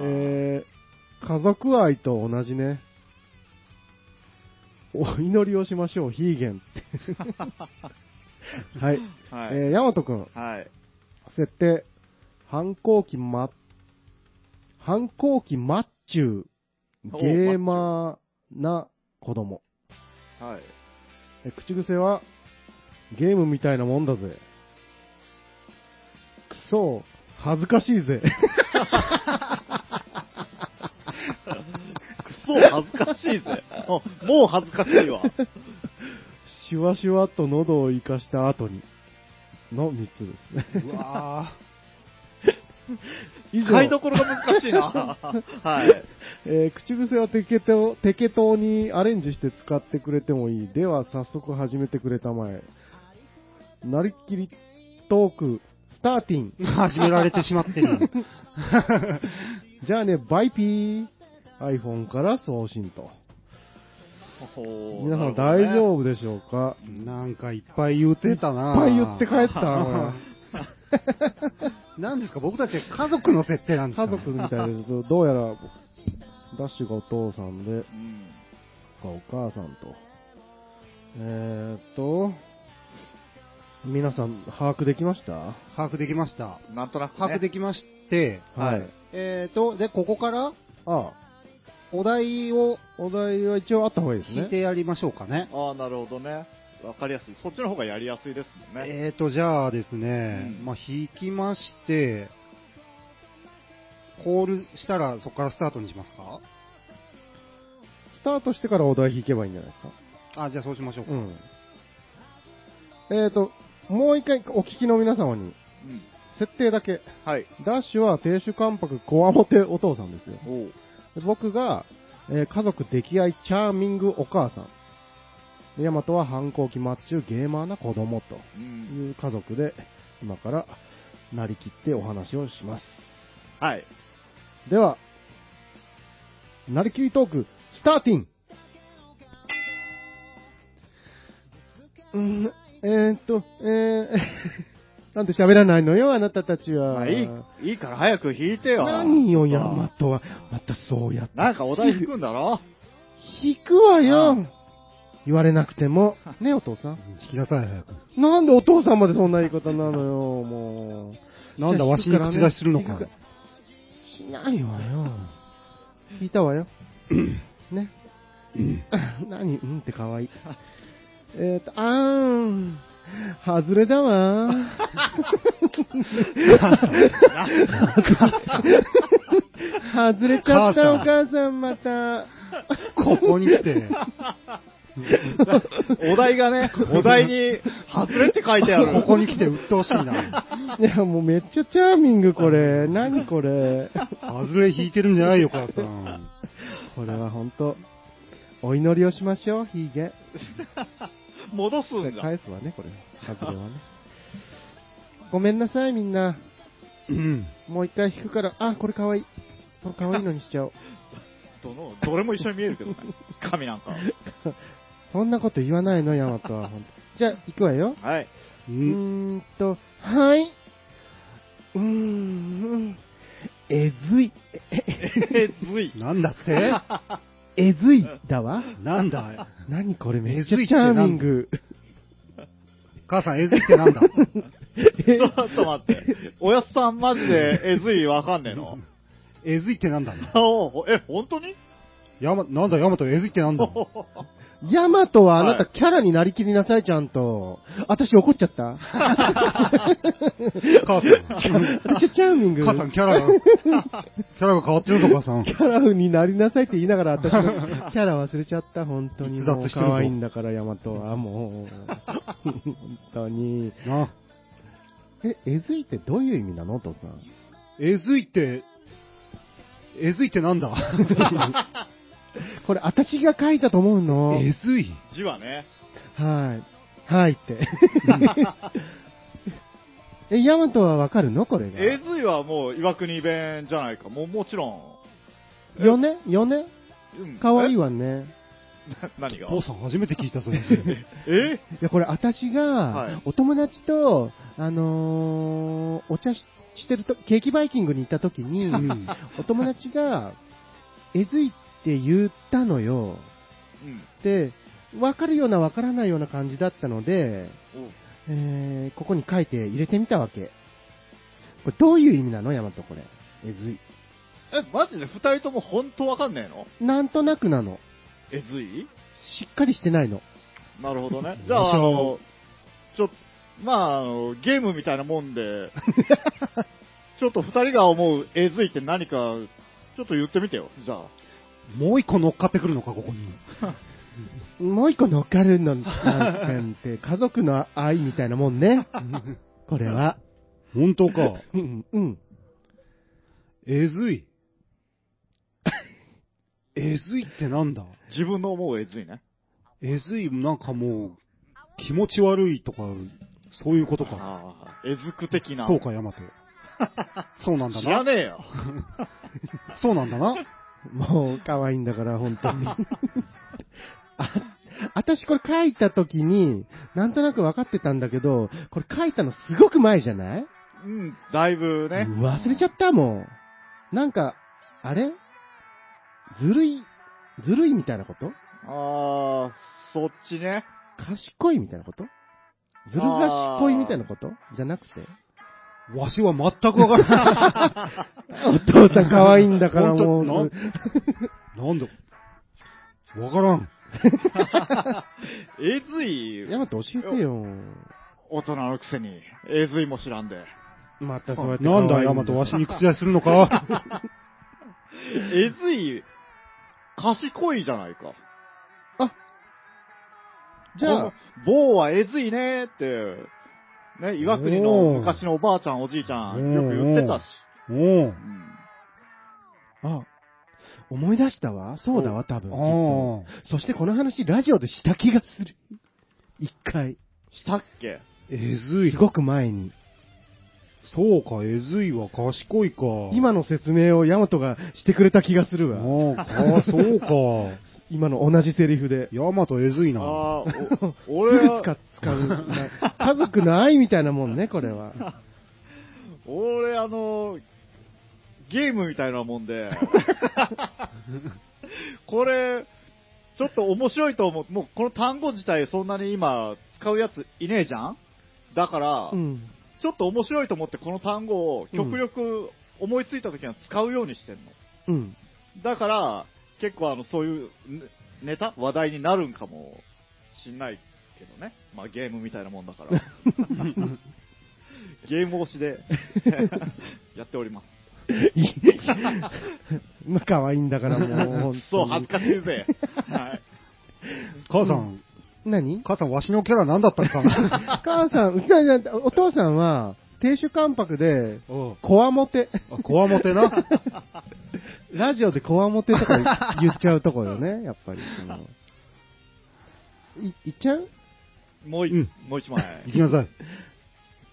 [0.00, 2.80] えー家族愛と同じね。
[4.94, 6.62] お祈りをしましょう、ヒーゲン。
[8.80, 8.98] はい。
[9.30, 9.52] はい。
[9.52, 10.70] えー、ヤマトくん、はい。
[11.36, 11.84] 設定、
[12.46, 13.50] 反抗期ま、
[14.78, 16.46] 反抗期マッチュー、お
[17.04, 18.88] ゲーマーな
[19.20, 19.62] 子供。
[20.40, 20.60] はい。
[21.46, 22.22] え口癖は、
[23.18, 24.36] ゲームみたいなもんだぜ。
[26.48, 27.02] くそ、
[27.38, 28.20] 恥ずかしいぜ。
[28.22, 28.32] く
[32.46, 33.62] そ恥ずかしいぜ。
[33.86, 35.22] もうもう恥ずかしいわ。
[36.68, 38.82] シュワシュワっと喉を生かした後に、
[39.72, 40.82] の3つですね。
[40.84, 41.52] うわ
[43.52, 45.16] 以使いどころが難しいな。
[45.62, 46.04] はい。
[46.50, 50.68] えー口癖は適当適当にアレンジして使ってくれてもいい。
[50.68, 52.62] では、早速始めてくれたまえ。
[53.84, 54.48] なりっきり
[55.10, 55.60] トーク、
[55.92, 56.52] スターティン。
[56.58, 58.10] ー始められてしまってる。
[59.86, 61.06] じゃあね、バイピー。
[61.60, 63.10] iPhone から送信と。
[65.02, 66.76] 皆さん大丈夫でしょうか？
[67.04, 68.70] なんかいっぱい言ってたな。
[68.70, 70.14] いっぱい言って帰ったな、
[71.98, 72.38] 何ですか？
[72.40, 73.96] 僕たち家族の設定なんです。
[73.96, 75.56] か、家族みたいですどうやら、
[76.56, 77.84] ダッシュがお父さんで、うん。
[79.02, 79.94] がお母さんと。
[81.18, 82.32] えーっと、
[83.84, 85.54] 皆さん、把握できました？
[85.76, 86.60] 把握できました。
[86.72, 87.18] なんとなく、ね。
[87.18, 88.88] 把握できまして、はい。
[89.12, 90.52] えーと、で、ここから
[90.86, 91.12] あ
[91.92, 94.48] お題をお題は一応あった方がいいです聞いね。
[94.48, 95.48] てやりましょうかね。
[95.52, 96.46] ああ、なるほどね。
[96.84, 97.36] わかりやすい。
[97.42, 98.90] そっちの方がやりやすいですもんね。
[98.90, 102.28] えーと、じゃあですね、うんまあ、引きまして、
[104.24, 106.40] コールしたらそこからスタートにしますか？
[108.20, 109.82] スタートしてからお題引けばいいんじゃないです
[110.34, 110.44] か？
[110.44, 111.12] あ、じゃあそうしましょうか。
[111.12, 111.36] うん。
[113.10, 113.50] えーと、
[113.88, 115.52] もう一回お聞きの皆様に、うん。
[116.38, 117.00] 設定だけ。
[117.24, 117.46] はい。
[117.64, 120.36] ダッシュは亭主関白こわもてお父さんですよ。
[121.24, 121.84] 僕が、
[122.30, 124.68] えー家族溺愛チャーミングお母さん。
[125.78, 129.08] でヤマトは反抗期マッチュゲーマーな子供とうん。
[129.08, 129.74] いう家族で、
[130.22, 130.66] 今から
[131.32, 132.84] なりきってお話をします。
[133.60, 133.84] はい。
[134.70, 134.98] では、
[136.68, 137.46] なりきりトーク、
[137.78, 138.26] スターティン
[142.14, 142.52] うん、
[142.82, 144.08] えー、っと、えー、
[145.14, 146.94] なんで喋らないのよ、あなたたちは。
[146.94, 147.28] まあいい、
[147.70, 148.84] いいから早く弾いてよ。
[148.84, 150.22] 何よ、ヤマトは。
[150.50, 151.38] またそうやって。
[151.38, 152.60] なんかお題弾くんだろ？
[153.42, 154.46] 引くわあよ。
[155.26, 156.16] 言われなくても。
[156.40, 156.98] ね、お父さん。
[157.22, 157.94] 引きなさい、早く。
[158.20, 161.12] なんでお父さんまでそんな言い方なのよ、も
[161.58, 161.60] う。
[161.60, 162.98] なんだ、わしに口出しするのか
[164.18, 165.12] しないわよ。
[166.20, 166.66] 引いたわよ。
[167.70, 167.88] ね。
[169.28, 170.30] 何うんって可愛い。
[171.36, 172.78] えっと、あーん。
[173.46, 174.50] 外れだわ。
[179.94, 182.26] 外れちゃった、お母さんまた。
[182.96, 183.88] ここに来て、
[186.12, 187.58] お題がね、お題に、
[187.92, 188.92] 外れって書いてある。
[188.92, 190.44] ここに来て鬱陶しいな。
[190.78, 192.86] いや、もうめっちゃチャーミング、これ。
[192.86, 193.90] 何これ。
[194.20, 196.20] 外れ引いてるんじゃないよ、母さん。
[196.96, 197.76] これは本当
[198.62, 200.12] お祈りをしましょう、ヒーゲ。
[201.52, 202.22] 戻すんだ。
[202.22, 202.88] 返すわね、これ。
[203.26, 203.70] 外れはね。
[205.30, 206.36] ごめんなさい、みんな。
[207.08, 207.46] うん。
[207.68, 209.24] もう一回引くから、あ、これかわいい。
[209.82, 210.72] これかわいいのにしちゃおう。
[211.62, 212.96] どの、どれも一緒に見えるけどね。
[213.40, 213.96] 神なんか。
[215.12, 216.70] そんなこと言わないの、ヤマトは。
[217.18, 217.94] じゃあ、行くわよ。
[218.02, 218.26] はい。
[218.68, 218.72] う。
[218.72, 220.42] うんーんと、はい。
[221.74, 222.96] うーん、
[223.68, 224.32] えずい。
[224.70, 225.92] えずい。
[225.98, 226.72] なんだって？
[227.56, 228.62] えずいだわ。
[228.84, 229.48] なんだ？
[229.68, 231.48] 何これめっちゃチャーミング。
[233.08, 234.00] 母さん、えずいってなんだ？
[234.76, 235.16] え？
[235.16, 236.34] ちょっと待って。
[236.40, 238.78] おやすさんマジでえずいわかんねえの？
[239.44, 240.14] えずいってなんだ？
[240.14, 241.54] え、本当に？
[242.20, 243.68] やま、なんだ、ヤマト、えずいってなんだ？
[244.64, 247.60] ヤマトはあなたはいキャラになりきりなさい、ちゃんと。
[247.86, 248.76] 私怒っちゃった
[250.84, 251.80] 母さん。
[251.84, 252.64] 私はチャーミング。
[252.64, 255.52] 母さん、キャラが、キャラが変わってるぞ、母さんキ。
[255.52, 257.42] ャラになりなさいって言いながら私の
[257.92, 259.42] キャラ忘れちゃった、本当に。
[259.42, 261.16] もう可愛いんだから、ヤマトは。
[261.16, 261.86] もう。
[262.42, 263.72] 本当に。
[263.86, 264.08] な。
[265.24, 267.20] え、えずいってどういう意味なのお父さん？
[267.80, 268.62] えずいって、
[270.00, 270.74] えずいってなんだ？
[272.66, 274.38] これ、私が書いたと思うの？
[274.40, 275.64] えずい字はね。
[276.16, 276.58] は
[277.08, 277.12] い。
[277.12, 277.66] はいって。
[280.30, 281.46] え、ヤマトはわかるの？
[281.46, 281.78] これが。
[281.78, 284.08] えずいはもう岩国弁じゃないか。
[284.08, 284.98] もうもちろ
[285.80, 285.84] ん。
[285.84, 286.18] よね？
[286.26, 286.66] よね？
[287.18, 287.84] うんかわいいわ。
[287.86, 288.26] わね。
[289.18, 289.48] な何が？
[289.48, 290.50] 父さん初めて聞いたぞ、
[291.26, 291.58] え？
[291.80, 299.06] いや、これ私はいが、お友達と、あのーお茶ししてると、ケーキバイキングに行った時に、うん
[299.38, 300.32] お友達が、
[301.14, 301.52] えずいっ
[301.84, 303.16] て言ったのよ。
[303.82, 304.02] うん。
[304.22, 304.52] で、
[304.98, 307.88] わかるようなわからないような感じだったので、お
[308.30, 310.50] えー、ここに書いて入れてみたわけ。
[311.64, 312.52] これどういう意味なの？
[312.52, 313.02] ヤマトこれ。
[313.44, 313.78] えずい。
[314.52, 315.06] え、マジで？
[315.06, 316.66] 二人とも本当わかんねえの？
[316.80, 317.78] なんとなくなの。
[318.32, 318.86] えずい？
[319.40, 320.22] しっかりしてないの。
[320.82, 321.38] なるほどね。
[321.46, 322.18] じゃあ、あの、
[322.96, 323.10] ちょ、
[323.62, 325.70] まあ、あの、ゲームみたいなもんで、
[327.18, 329.36] ちょっと二人が思うえずいって何か、
[329.96, 331.02] ちょっと言ってみてよ、じゃあ。
[331.76, 333.28] もう一個乗っかってくるのか、ここに。
[334.72, 338.86] もう一個乗っかるのなんて、家族の愛みたいなもんね。
[339.66, 340.16] これは。
[340.74, 341.40] 本当か。
[341.52, 342.18] うん、うん。
[343.66, 344.24] えずい。
[346.74, 347.84] えずいってなんだ？
[348.08, 349.20] 自分の思うえずいね。
[349.82, 351.12] えずい、なんかもう、
[351.76, 352.82] 気持ち悪いとか、
[353.62, 354.16] そういうことか。
[354.18, 355.66] ああ、えずく的な。
[355.66, 356.18] そうか、ヤマト。
[357.40, 357.82] そうなんだな。
[357.82, 358.44] 知らねえよ。
[359.82, 360.34] そうなんだな。
[360.92, 362.66] もう、可愛いんだから、本当に。
[364.18, 364.30] あ、
[364.94, 370.46] 私これ書いた時に、なんとなく分かってたんだけど、これ書いたのすごく前じゃない？
[370.84, 372.06] うん、だいぶね。
[372.08, 373.28] 忘れちゃったもん。
[373.92, 374.34] なんか、
[374.82, 375.12] あれ？
[376.38, 376.84] ずるい、
[377.40, 378.32] ずるいみたいなこと？
[378.66, 379.52] ああ、
[379.92, 380.64] そっちね。
[380.98, 382.04] 賢いみたいなこと
[382.90, 384.94] ずる賢いみたいなことじゃなくて
[385.94, 387.90] わしは全くわからな
[388.44, 388.56] い。
[388.56, 390.24] お父さん可愛いんだからもう。
[390.24, 390.50] なん
[391.56, 391.86] なんだ？
[393.18, 393.68] わからん。
[395.60, 397.44] えずい、ヤマト教えてよ。
[398.30, 400.44] 大人のくせに、えずいも知らんで。
[401.00, 403.64] またそうやってなんだ、ヤマト、わしに口出しするのか？
[405.32, 406.04] えずい、
[406.96, 408.12] 賢いじゃないか。
[410.76, 411.12] じゃあ、
[411.46, 413.16] 某はえずいねって、
[414.00, 417.22] ね、岩国の昔のおばあちゃん、おじいちゃん、よく言ってたし。
[417.70, 418.14] おううん
[419.82, 420.00] あ、
[420.90, 421.76] 思い出したわ。
[421.78, 422.50] そうだわ、多分。
[423.44, 425.54] そしてこの話、ラジオでした気がする。
[426.38, 426.96] 一回。
[427.32, 428.00] したっけ？
[428.30, 428.96] えずいす。
[428.96, 429.72] ごく前に。
[430.94, 432.82] そうか、えずいは賢いか。
[433.12, 436.14] 今の説明をヤマトがしてくれた気がするわ。
[436.18, 437.06] ああ、かそうか。
[437.90, 439.08] 今の同じセリフで。
[439.12, 440.00] ヤマトえずいな。
[440.02, 440.44] ああ、
[441.08, 442.46] お 俺は、使使う。
[442.98, 444.92] 家族の愛みたいなもんね、これは。
[446.26, 447.38] 俺、あの、
[448.50, 449.70] ゲームみたいなもんで、
[452.06, 452.64] これ、
[453.36, 454.52] ちょっと面白いと思う。
[454.52, 457.96] もうこの単語自体そんなに今使うやついねえじゃん？
[458.54, 459.42] だから、うん。
[459.80, 464.40] ちょっと面白いと思ってこの単語を極力思いついた時は使うようにしてんの。
[464.88, 465.16] うん。
[465.62, 466.26] だから、
[466.60, 467.82] 結構あの、そういうネ
[468.32, 469.80] ネタ話題になるんかも
[470.44, 470.78] しんない
[471.18, 471.52] けどね。
[471.74, 472.90] まあゲームみたいなもんだから。
[475.08, 475.78] ゲーム推しで
[477.16, 477.78] やっております。
[478.34, 478.54] いい
[480.06, 482.66] まあ、可愛いんだからもう、本当にそう、恥ずかしいぜ。
[483.10, 483.40] はい。
[484.48, 485.00] 母さん、
[485.44, 485.82] 何？
[485.84, 487.82] 母さん、わしのキャラ何だったのかな？
[487.84, 491.40] 母さん、うちなお父さんは、亭主関白で、
[491.82, 492.48] こわもて。
[492.70, 493.52] あこわもてな。
[494.92, 498.00] ラジオでこわもてとか言っちゃうとこよね、 やっぱり。
[498.18, 498.38] その
[500.20, 500.88] い、言っちゃう？
[501.66, 502.82] もうい、うんもう一枚。
[502.86, 503.26] 行きなさい。
[503.26, 503.28] 言っ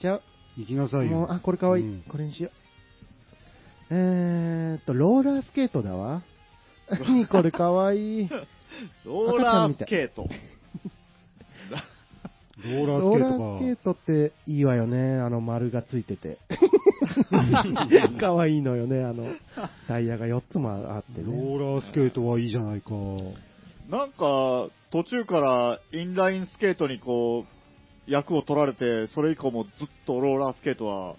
[0.02, 0.22] ちゃう？
[0.58, 1.12] 行きなさいよ。
[1.12, 1.84] もう、あ、これかわいい。
[1.84, 2.52] うんこれにしよう。
[3.94, 6.24] えーっと、ローラースケートだわ。
[7.06, 8.30] 何これかわいい。
[9.04, 10.28] ローラースケート。
[12.66, 15.18] ローラローラースケートースケートっていいわよね。
[15.20, 16.38] あの丸がついてて。
[18.20, 19.04] かわいいのよね。
[19.04, 19.28] あの、
[19.88, 21.38] タイヤが4つもあってロね。
[21.38, 22.90] ーラースケートはいいじゃないか。
[23.90, 29.72] なんか、途中からインラインスケートにこう、役を取られて、それ以降もずっ
[30.06, 31.16] とローラースケートは、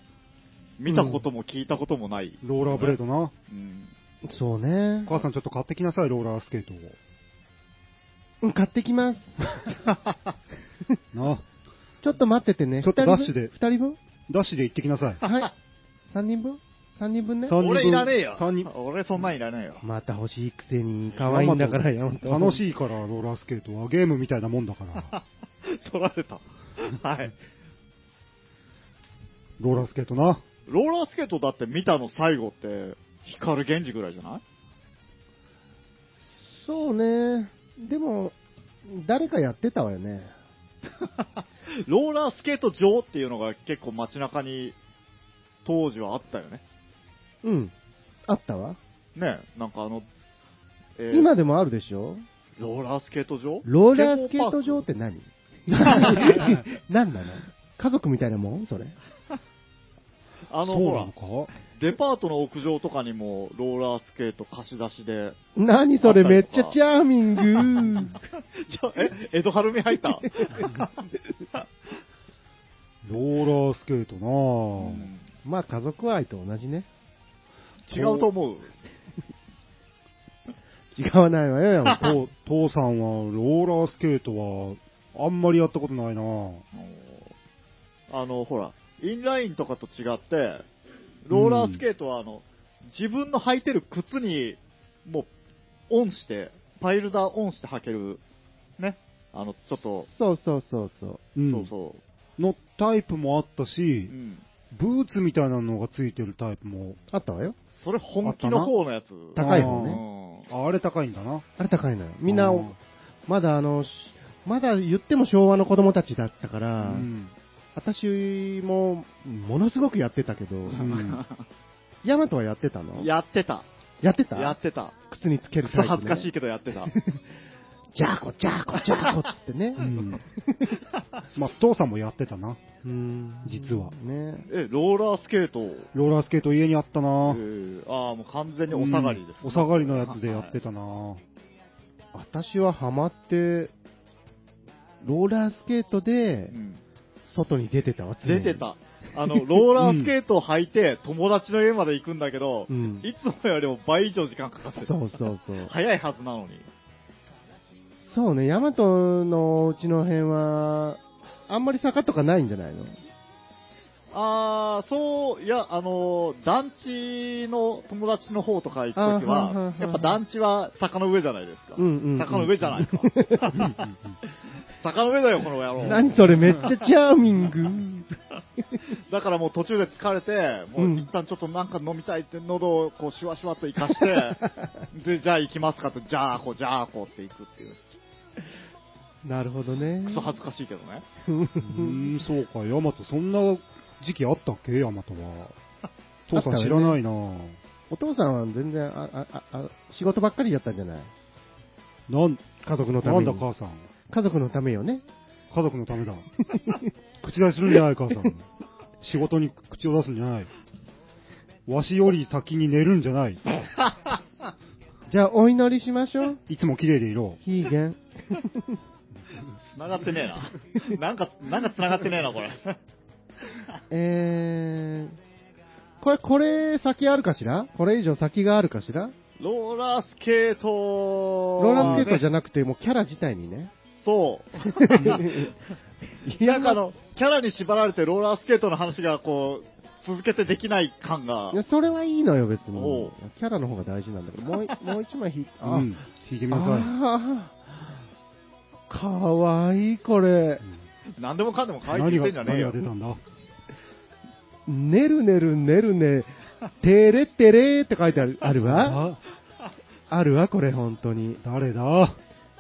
[0.79, 2.39] 見たことも聞いたこともない。
[2.45, 3.31] ローラーブレードな。
[3.51, 3.85] うん。
[4.31, 5.05] そうね。
[5.09, 6.77] 母さんちょっと買ってきなさい、ローラースケートを。
[8.43, 9.21] うん買ってきます。
[11.15, 11.39] な。
[12.03, 12.83] ちょっと待っててね。
[12.83, 13.97] ちょっとダッシュで2人分？
[14.31, 15.17] ダッシュで行ってきなさい。
[15.19, 15.53] はい。
[16.15, 16.59] 3人分
[17.01, 17.49] ?3 人分ね。
[17.49, 18.37] 三人分俺いらねえよ。
[18.39, 19.77] 三人俺そんなんいらねえよ。
[19.83, 22.53] また欲しいくせに、可愛いんだから、やめ楽い。
[22.53, 23.89] しいから、ローラースケートは。
[23.89, 25.23] ゲームみたいなもんだから。
[25.91, 26.41] 取られた。
[27.03, 27.33] はい。
[29.61, 30.41] ローラースケートな。
[30.69, 34.41] ローラースケートだって見たの最後って、光源氏ぐらいじゃない？
[36.67, 37.49] そうね。
[37.79, 38.33] でも、
[39.07, 40.23] 誰かやってたわよね。
[41.89, 44.73] ローラースケート場っていうのが結構街中に
[45.65, 46.61] 当時はあったよね。
[47.45, 47.73] うん。
[48.27, 48.77] あったわ。
[49.15, 50.03] ねなんかあの、
[50.99, 52.17] えー今でもあるでしょ？
[52.59, 53.61] ローラースケート場？
[53.65, 55.21] ローラースケート場って何？
[56.89, 57.25] 何なの？
[57.79, 58.67] 家族みたいなもん？
[58.67, 58.87] それ。
[60.51, 61.07] あの、ほら、
[61.81, 65.33] デパートの屋上とかにもローラースケート貸し出しで。
[65.57, 67.43] 何それめっちゃチャーミング。
[68.97, 70.09] え、江戸晴美入った？
[73.09, 74.95] ローラースケートなぁ。
[75.45, 76.85] まあ家族愛と同じね。
[77.95, 78.57] 違うと思う。
[80.99, 84.35] 違わないわよ、父父さんはローラースケート
[85.17, 86.53] はあんまりやったことないなぁ。
[88.13, 88.73] あの、ほら、
[89.03, 90.65] インラインとかと違って、
[91.29, 92.43] ローラースケートはあの、
[92.99, 94.57] 自分の履いてる靴に、
[95.09, 95.27] もう、
[95.91, 98.19] オンして、パイルダーオンして履ける、
[98.79, 98.97] ね。
[99.33, 101.41] あの、ちょっと、そうそうそうそう。
[101.41, 101.97] うんそうそ
[102.39, 103.65] のタイプもあったう。
[103.65, 104.39] うし、ん。
[104.79, 107.55] ブーツみたいなのがついてるタイプも、あったわよ。
[107.85, 109.07] それ本気の方のやつ。
[109.35, 109.91] 高い方ね。
[109.91, 110.45] ね。
[110.51, 111.43] ああれ高いんだな。
[111.59, 112.11] あれ高いのよ。
[112.21, 112.53] みんな
[113.27, 113.91] まだあの、し
[114.47, 117.29] まだ言っても昭和の子供たちだったかうら、ん。
[117.77, 121.27] 私も、ものすごくやってたけど、うん
[122.05, 123.05] ヤマトはやってたの？
[123.05, 123.63] やってた。
[124.01, 124.37] やってた？
[124.37, 124.93] やってた。
[125.11, 125.89] 靴につけるタイプ、ね。
[125.89, 126.87] 恥ずかしいけどやってた。
[126.87, 129.75] ジャーコ、ジャーコ、ジャーコっつってね。
[129.77, 130.21] うん。
[131.37, 132.57] まあ、父さんもやってたな。
[132.85, 135.59] うん実はねえ、ローラースケート。
[135.95, 140.81] ローラースケート家にあったえなーああ、もう完全にお下がりです、うんお下がりのやつでやってたな
[142.13, 143.71] 私はハマって、
[145.05, 146.77] ローラースケートでう、ん
[147.37, 148.61] 外に出てたわ、常に出て。
[148.61, 148.77] た。
[149.15, 153.01] あの、ローラースケートを履いて、友達の家まで行くんだけど、うん。
[153.03, 154.87] いつもよりも倍以上時間かかってる。
[154.87, 155.67] そうそうそう。
[155.71, 156.49] 早いはずなのに。
[158.15, 160.97] そうね、ヤマトのうちの辺は、
[161.49, 162.85] あんまり坂とかないんじゃないの？
[164.19, 171.75] あー、そう、いや、あの、団地の友達の方とか行くときはやっぱ団地は坂の上じゃないですか。
[171.77, 172.99] うんうんうん坂の上じゃないか。
[174.83, 175.85] 坂の上だよ、この野郎。
[175.91, 178.05] 何それめっちゃチャーミング。
[179.13, 184.37] だからもう途中で疲れて、もう一旦ちょっとなんか飲みたいって喉をこうシュワシュワっと生かして、
[185.05, 187.75] で、じゃあ行きますかと、じゃあこ、じゃあこって行くっていう。
[189.27, 190.05] なるほどね。
[190.07, 191.03] クソ恥ずかしいけどね。
[191.29, 193.41] うーん、そうか、ヤマト、そんな
[194.05, 194.79] 時期あったっけ？
[194.79, 195.49] ヤマトは。
[196.29, 200.99] 父さん知らないなお父さんは全然ああああ仕事ばっかりやったんじゃない？
[202.11, 202.37] なん、
[202.67, 203.25] 家族のために。
[203.25, 203.71] なんだ母さん？
[204.11, 205.01] 家族のためよね。
[205.55, 206.13] 家族のためだ。
[207.23, 208.23] 口出しするんじゃない、母さん。
[209.03, 210.47] 仕事に口を出すんじゃない。
[211.69, 213.39] わしより先に寝るんじゃない。
[215.11, 216.39] じゃあお祈りしましょう。
[216.49, 217.37] いつも綺麗でいろ。
[217.41, 217.97] ヒーゲン。
[219.77, 220.23] 繋がってね
[220.91, 220.99] えな。
[221.09, 222.51] なんか、なんか繋がってねえな、これ。
[223.91, 227.67] えー、これ、これ先あるかしら？
[227.77, 229.11] これ以上先があるかしら？
[229.41, 233.71] ローラースケートローラースケートじゃゃなくて、もうキャラ自体にね。
[234.05, 234.41] そ
[236.41, 236.45] う。
[236.45, 239.67] なんかあの、キャラに縛られてローラースケートの話がこう、
[240.07, 241.57] 続けてできない感がい。
[241.57, 243.11] や、それはいいのよ、別おにう。
[243.39, 245.93] キャラの方が大事なんだけど、もうい、 もう一枚引いて、あ、うん。
[245.93, 246.01] 弾
[246.33, 246.83] いてみなさい。
[248.89, 250.61] かわいい、これ。
[251.21, 252.81] 何でもかんでも可愛いって言ってんじゃねえよ何が。
[252.81, 253.07] 出たんだ？
[254.69, 256.25] ねるねるねるね、
[256.83, 259.17] てれってれーって書いてあるあるわ？
[259.61, 259.73] あ
[260.09, 261.39] あるわ、これ、本当に。
[261.45, 261.83] 誰だ？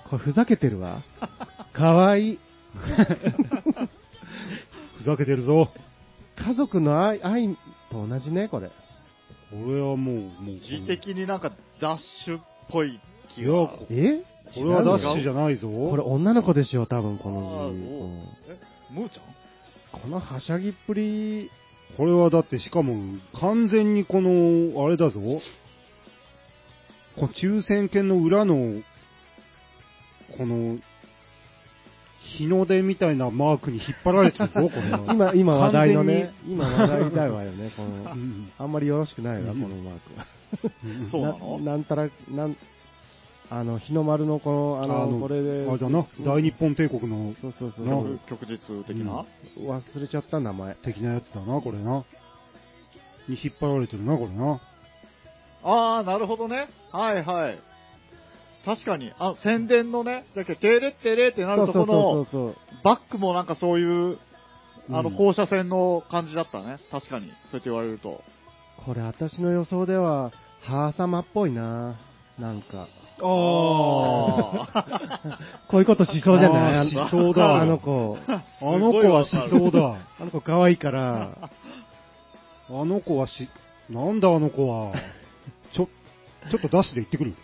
[0.08, 1.02] これ、ふざけてるわ。
[1.72, 2.38] かわいい。
[4.98, 5.70] ふざけてるぞ。
[6.36, 7.56] 家族の愛愛
[7.90, 8.68] と同じね、これ。
[8.68, 8.72] こ
[9.72, 10.42] れはもう、もう。
[10.54, 13.00] 自的になんかダッシュっぽい
[13.34, 13.52] 気が。
[13.68, 14.22] こえ？
[14.54, 15.68] これはダッシュじゃないぞ。
[15.68, 17.80] よこれ、女の子でしょ、多分、こあのー字。
[18.52, 18.58] え、
[18.92, 19.22] ムーちゃん？
[20.02, 21.50] このはしゃぎっぷり、
[21.96, 25.20] これはだってしかも完全にこの、あれだぞ。
[27.16, 28.82] この抽選券の裏の、
[30.36, 30.78] この、
[32.36, 35.14] 日の出みたいなマークに引っ張られてるぞ、 これは。
[35.14, 40.26] 今、今話題のね完、今話題だわよね、こうの、んあんまりよろしくないわ、うんこのマークは。
[40.84, 42.56] うんそうなのなんたら、なん、
[43.48, 47.86] あの、日の丸のこの、あの、あのこれで、あれだな、大日本帝国のそうそうそう。
[47.86, 47.92] な
[48.26, 49.24] 曲曲実的な、
[49.58, 50.74] 忘れちゃった名前。
[50.76, 52.04] 的なやつだな、これな。
[53.28, 54.60] に引っ張られてるな、これな。
[55.62, 56.68] ああ、なるほどね。
[56.90, 57.58] はいはい。
[58.64, 59.12] 確かに。
[59.18, 62.54] あ、宣伝のね、だけど、てれってれってなるとこそうそうそうの。
[62.82, 64.18] バックもなんかそういう、
[64.90, 66.78] あの、うん放射線の感じだったね。
[66.90, 67.28] 確かに。
[67.28, 68.22] そうやって言われると。
[68.84, 70.32] これ私の予想では、
[70.62, 71.96] ハーサマっぽいな
[72.38, 72.88] なんか。
[73.22, 75.38] ああ。
[75.68, 76.88] こういうことしそうじゃない？
[76.88, 78.18] しそうだあの子。
[78.26, 79.96] あの子はしそうだ。
[80.20, 81.30] あの子可愛いから。
[82.68, 83.48] あの子はし、
[83.88, 84.92] なんだあの子は。
[85.72, 85.88] ちょ、
[86.50, 87.34] ちょっとダッシュで行ってくる。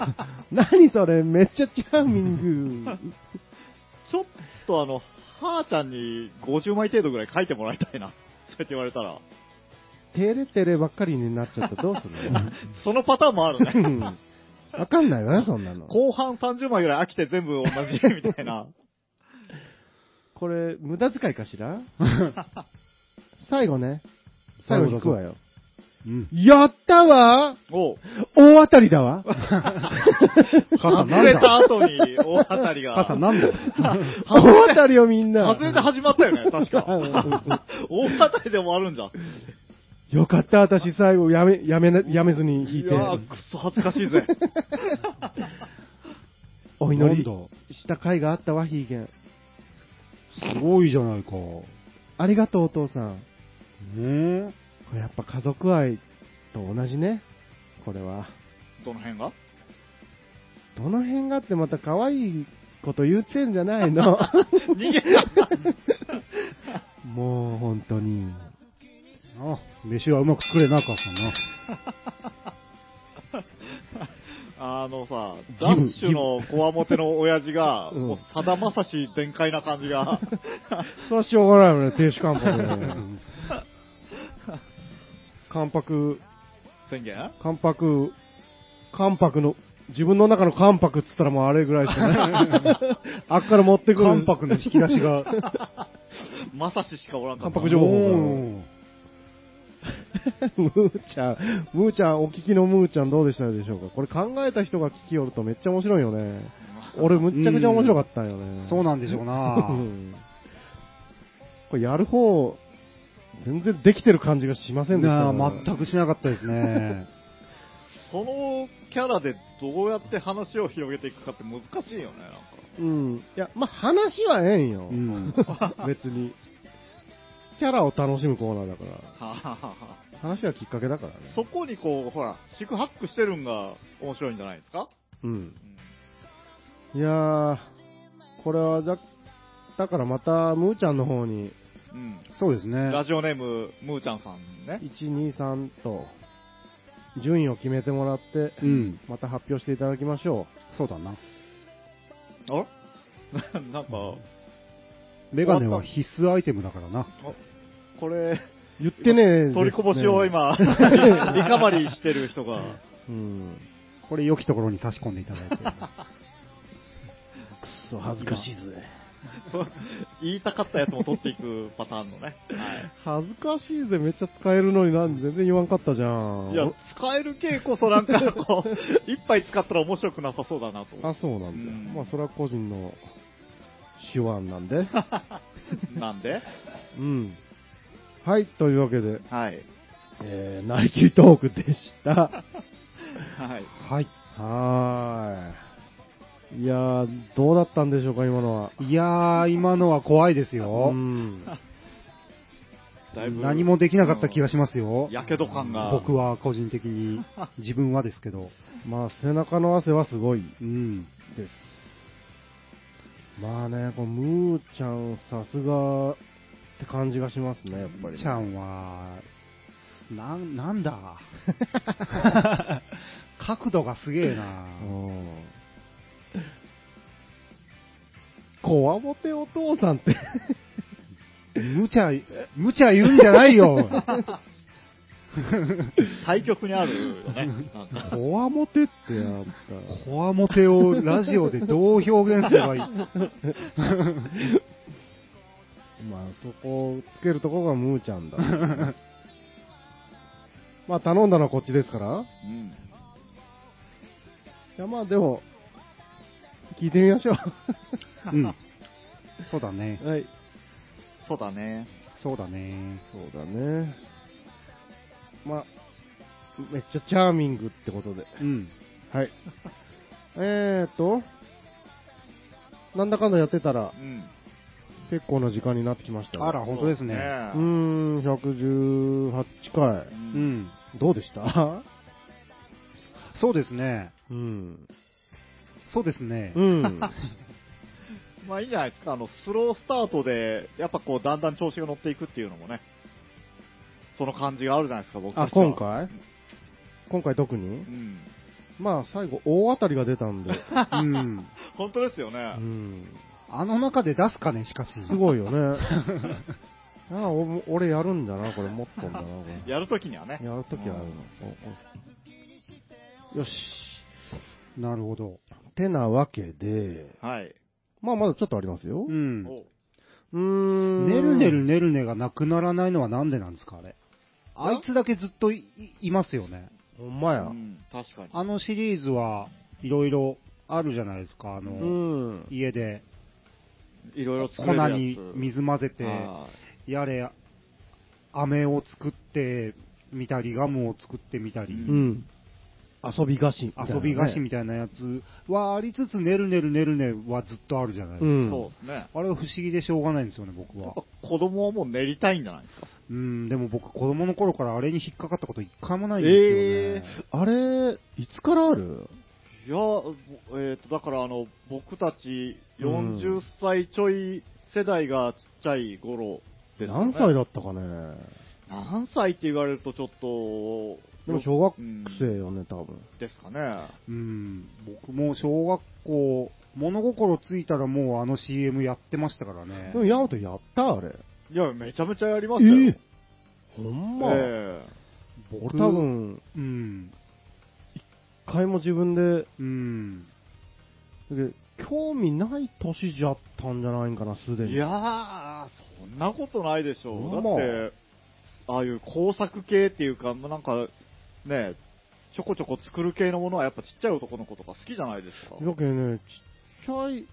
[0.52, 1.22] 何それ？
[1.22, 2.98] めっちゃチャーミング。
[4.10, 4.24] ちょっ
[4.66, 4.94] とあの、
[5.40, 8.08] はーちゃんに50枚程度ぐらい書いてもらいたいな。
[8.08, 9.14] そうやって言われたら。
[10.14, 12.40] テレテレばっかりになっちゃったらどうするの？
[12.84, 14.14] そのパターンもあるね。
[14.74, 15.86] う んわかんないわね、そんなの。
[15.86, 18.66] 後半30枚ぐらい飽きて全部同じみたいな。
[20.34, 21.78] これ、無駄遣いかしら？
[23.50, 24.00] 最後ね。
[24.66, 25.34] 最後引くわよ。
[26.06, 26.28] うん。
[26.32, 27.96] やったわおう
[28.34, 32.94] 大当たりだわ傘 外れた後に大当たりが。
[32.94, 33.54] 傘なんだよ。
[34.28, 35.46] 大当たりよ、みんな。
[35.52, 36.84] 外れて始まったよね、確か。
[36.88, 39.10] 大当たりでもあるんじゃん。
[40.14, 42.90] よかった、私最後やめ、やめな、やめずに引いて。
[42.90, 44.24] いやー、くっそ恥ずかしいぜ。
[46.78, 47.24] お祈り
[47.74, 49.08] した甲斐があったわ、ヒーゲン。
[50.52, 51.32] すごいじゃないか。
[52.18, 53.14] ありがとう、お父さん。
[53.14, 53.18] ね
[53.96, 54.50] え。
[54.88, 55.98] これやっぱ家族愛
[56.52, 57.20] と同じね。
[57.84, 58.26] これは。
[58.84, 59.32] どの辺が？
[60.76, 62.46] どの辺がってまた可愛い
[62.82, 64.16] こと言ってんじゃないの？
[64.76, 65.24] 逃げた。
[67.04, 68.32] もう本当に。
[69.38, 71.32] あ、飯はうまく作れなかったな。
[74.56, 80.20] あのさ、ダッシュのこわもての親父が、うんもうさだまさし全開な感じが、
[81.08, 82.64] それはしょうがないよね、停止関白で。
[85.50, 86.20] 関白、
[86.88, 87.32] 宣言？
[87.42, 88.12] 関白、
[88.92, 89.56] 関白の、
[89.88, 92.18] 自分の中の関白っつったらもうあれぐらいしかない。
[93.28, 94.08] あっから持ってくる。
[94.08, 95.24] 関白の引き出しが。
[96.54, 97.60] まさししかおらんかった。
[97.60, 98.62] 関白情報お
[100.56, 101.36] ムーちゃん、
[101.72, 103.86] ムーちゃん、お聞きのムーちゃんどうでしたでしょうか？
[103.94, 106.40] これ考えた人が聞きよるとめっちゃ面白いよね。
[106.98, 108.66] 俺むっちゃくちゃ面白かったんよね。
[108.68, 109.56] そうなんでしょうな。
[109.56, 110.14] う ん
[111.70, 112.56] これやる方、
[113.44, 117.06] 全然できてる感じがしませんでしたよなあ全くしなかったですね。
[118.12, 122.38] そのキャラでどうやって話を広げていくかって難しいよね、なんか。
[122.78, 123.16] うん。
[123.16, 124.88] いや、まあ、話はええんよ。
[124.90, 125.34] うん。
[125.86, 126.32] 別に。
[127.64, 129.26] キャラを楽しむコーナーだから。
[129.26, 129.74] はははは
[130.20, 131.14] 話はきっかけだからね。
[131.34, 134.86] そこにこう、ほら、四苦八苦してるんが面白いんじゃないですか、
[135.22, 135.54] うん。
[136.94, 137.58] いやー、
[138.42, 138.98] これはじゃ、
[139.78, 141.52] だからまた、ムーちゃんの方に、
[141.94, 142.20] うん。
[142.38, 142.90] そうですね。
[142.92, 144.80] ラジオネーム、ムーちゃんさんね。
[144.82, 146.04] 1、2、3と、
[147.22, 149.00] 順位を決めてもらって、うん。
[149.08, 150.46] また発表していただきましょ
[150.76, 151.14] そうだな。
[152.50, 152.66] あ
[153.72, 154.14] なんか、
[155.32, 157.06] メガネは必須アイテムだからな。
[158.00, 158.40] これ、う。
[158.80, 160.64] 言ってね取りこぼしを今、 リ
[161.44, 162.60] カバリーしてる人が、
[163.08, 163.56] うん。
[164.08, 165.56] これ良きところに差し込んでいただいて。
[165.56, 165.64] くっ
[167.90, 168.60] そ、恥ずかしいぜ。
[170.20, 172.22] 言いたかったやつも取っていくパターンのね。
[172.24, 172.36] はい
[173.04, 176.52] 恥ずかしいぜ、めっちゃ使えるのになんで全然言わんかったじゃん。
[176.52, 178.70] いや、使える系こそなんかこう、
[179.10, 181.08] 一杯使ったら面白くなさそうだなと。
[181.08, 182.92] あ、そうなんだまあ、それは個人の
[184.12, 184.86] 手腕なんで。
[185.96, 186.42] なんで？
[186.98, 187.36] うん。
[188.24, 189.62] はい、というわけで、はい。
[190.22, 192.14] えー、ナイキートークでした。
[192.14, 193.64] はい。
[193.86, 194.06] はい。
[194.38, 196.62] はーい。
[196.62, 198.72] いやー、どうだったんでしょうか、今のは。
[198.80, 200.90] いやー、今のは怖いですうよ。
[200.92, 201.44] ん。
[203.14, 205.08] だいぶ何もできなかった気がしますよ。
[205.12, 205.90] やけど感が。
[205.90, 207.22] 僕は個人的に、
[207.58, 208.50] 自分はですけど。
[208.88, 211.04] まあ、背中の汗はすごいうん。
[211.36, 211.50] です。
[213.42, 216.16] まあね、こうムーちゃん、さすが
[216.76, 219.16] って感じがしますね、やっぱり、ちゃんは、
[220.10, 220.98] な、なんだ？
[223.38, 224.42] 角度がすげえな
[224.82, 225.26] うん。
[228.62, 230.16] こわもてお父さんって、
[231.54, 232.10] 無茶、
[232.56, 233.88] 無茶言うんじゃないよ。
[236.24, 237.48] 対極にあるよね。
[238.10, 239.44] こわもてってやっ
[240.04, 242.80] こわもてをラジオでどう表現すればいい？
[242.80, 242.86] た。
[246.10, 248.38] まあ、そこをつけるとこがムーちゃんだ。
[250.86, 252.20] まあ、頼んだのはこっちですから。
[252.20, 252.74] いうん。
[254.76, 255.42] や、まあでも、
[256.78, 257.36] 聞いてみましょ
[258.32, 258.54] うん。
[259.50, 259.98] そうだね。
[260.02, 260.08] う。
[260.08, 260.26] はい。
[261.26, 261.86] そうだね。
[262.22, 262.98] そうだね。
[263.12, 263.96] そうだね。
[265.44, 265.64] まあ、
[266.70, 268.26] めっちゃチャーミングってことで。
[268.40, 268.68] うん。
[269.12, 269.30] はい。
[270.36, 271.22] えーと、
[272.94, 274.24] なんだかんだやってたらう、ん。
[275.10, 277.14] 結構な時間になってきましたねあら、本当ですね。
[277.14, 279.44] うーん、118
[279.74, 279.84] 回。
[279.88, 280.06] う。
[280.34, 280.70] うんん。
[280.98, 281.82] どうでした？
[283.40, 284.12] そうですね。
[284.30, 284.88] うん。
[285.92, 286.52] そうですね。
[286.56, 286.82] うん。
[288.48, 289.12] まあいいんじゃないですか。
[289.12, 292.80] あの、スロースタートで、やっぱこう、だんだん調子が乗っていくっていうのもね、
[294.18, 296.08] その感じがあるじゃないですか、僕あ、たちは今回？
[297.08, 297.66] 今回特に？
[297.66, 298.18] うん。
[298.78, 300.50] まあ、最後、大当たりが出たんで。
[300.50, 301.44] うん。
[301.76, 302.54] 本当ですようね。
[302.58, 303.04] ん。
[303.56, 304.90] あの中で出すかね、しかし。
[305.08, 305.78] すごいよね。
[307.12, 309.62] あお俺やるんだな、これ、持っとんだな、これ。
[309.72, 310.40] やるときにはね。
[310.42, 311.04] やるときはある
[313.34, 313.38] の。
[313.38, 313.50] よし。
[314.76, 315.38] なるほど。
[315.76, 317.54] てなわけで、はい。
[318.00, 319.04] まあまだちょっとありますよ。
[319.04, 319.12] う。
[319.12, 321.06] うんおーん。
[321.06, 323.94] ねるねるねるねがなくならないのはなんでなんですか、あれ。
[324.56, 324.72] あ？
[324.72, 325.64] いつだけずっとい
[326.00, 326.70] いますよね。
[326.98, 327.42] ほんまや。
[327.42, 328.30] うん、確かに。
[328.32, 329.48] あのシリーズは
[329.82, 332.46] いろいろあるじゃないですか、あの、うん。
[332.50, 333.04] 家で
[334.14, 336.46] いろいろ作粉れるやつに水混ぜて、は
[336.86, 337.30] やれ、
[338.32, 339.74] 飴を作って
[340.12, 342.24] みたり、ガムを作ってみたり、ううん。
[343.02, 344.00] 遊び菓子みたいなね。
[344.00, 348.26] 遊び菓子みたいなやつはありつつ、ねるねるねるねはずっとあるじゃないですか。
[348.26, 348.48] うんい。
[348.50, 349.06] そうですね。
[349.14, 351.28] あれは不思議でしょうがないんですよね、僕はやっぱ。
[351.28, 352.86] 子供はもう練りたいんじゃないですか？
[353.10, 357.24] うん、でも僕、子供の頃からあれに引っかかったこと一回もないんですよね。
[357.30, 359.06] あれ、いつからある？
[359.66, 359.76] いや、
[360.60, 364.42] えっ、と、だからあの、僕たちうん40歳ちょい
[364.74, 366.40] 世代がちっちゃい頃
[366.78, 367.12] ですよね。
[367.12, 367.80] 何歳だったかね。
[368.68, 372.98] 何歳って言われるとちょっと、でも小学うん生よね、多分。
[373.18, 373.88] ですかね。
[374.08, 379.98] うん、僕も小学校、物心ついたらもうあの CM やってましたからねで。
[380.00, 381.14] もヤマトやったあれ。
[381.50, 382.90] いや、めちゃめちゃやりましたよ。
[382.90, 382.98] え
[383.76, 384.28] ほんま。
[384.32, 384.82] え
[385.52, 387.23] 俺多分、うん、一
[388.46, 390.26] 回も自分で、うん、
[391.30, 391.52] で
[391.88, 394.72] 興味ない年じゃったんじゃないんかな、すでに。
[394.72, 395.66] えいやー、
[396.00, 397.32] そんなことないでしょう。
[397.32, 397.92] だって、
[398.68, 400.86] ああいう工作系っていうか、なんか、
[401.44, 401.74] ね、
[402.34, 405.56] ちょこちょこ作る系のものはやっぱちっちゃい男の子とか好きじゃないですか。
[405.56, 407.26] だけどね、ちっちゃい、ちっ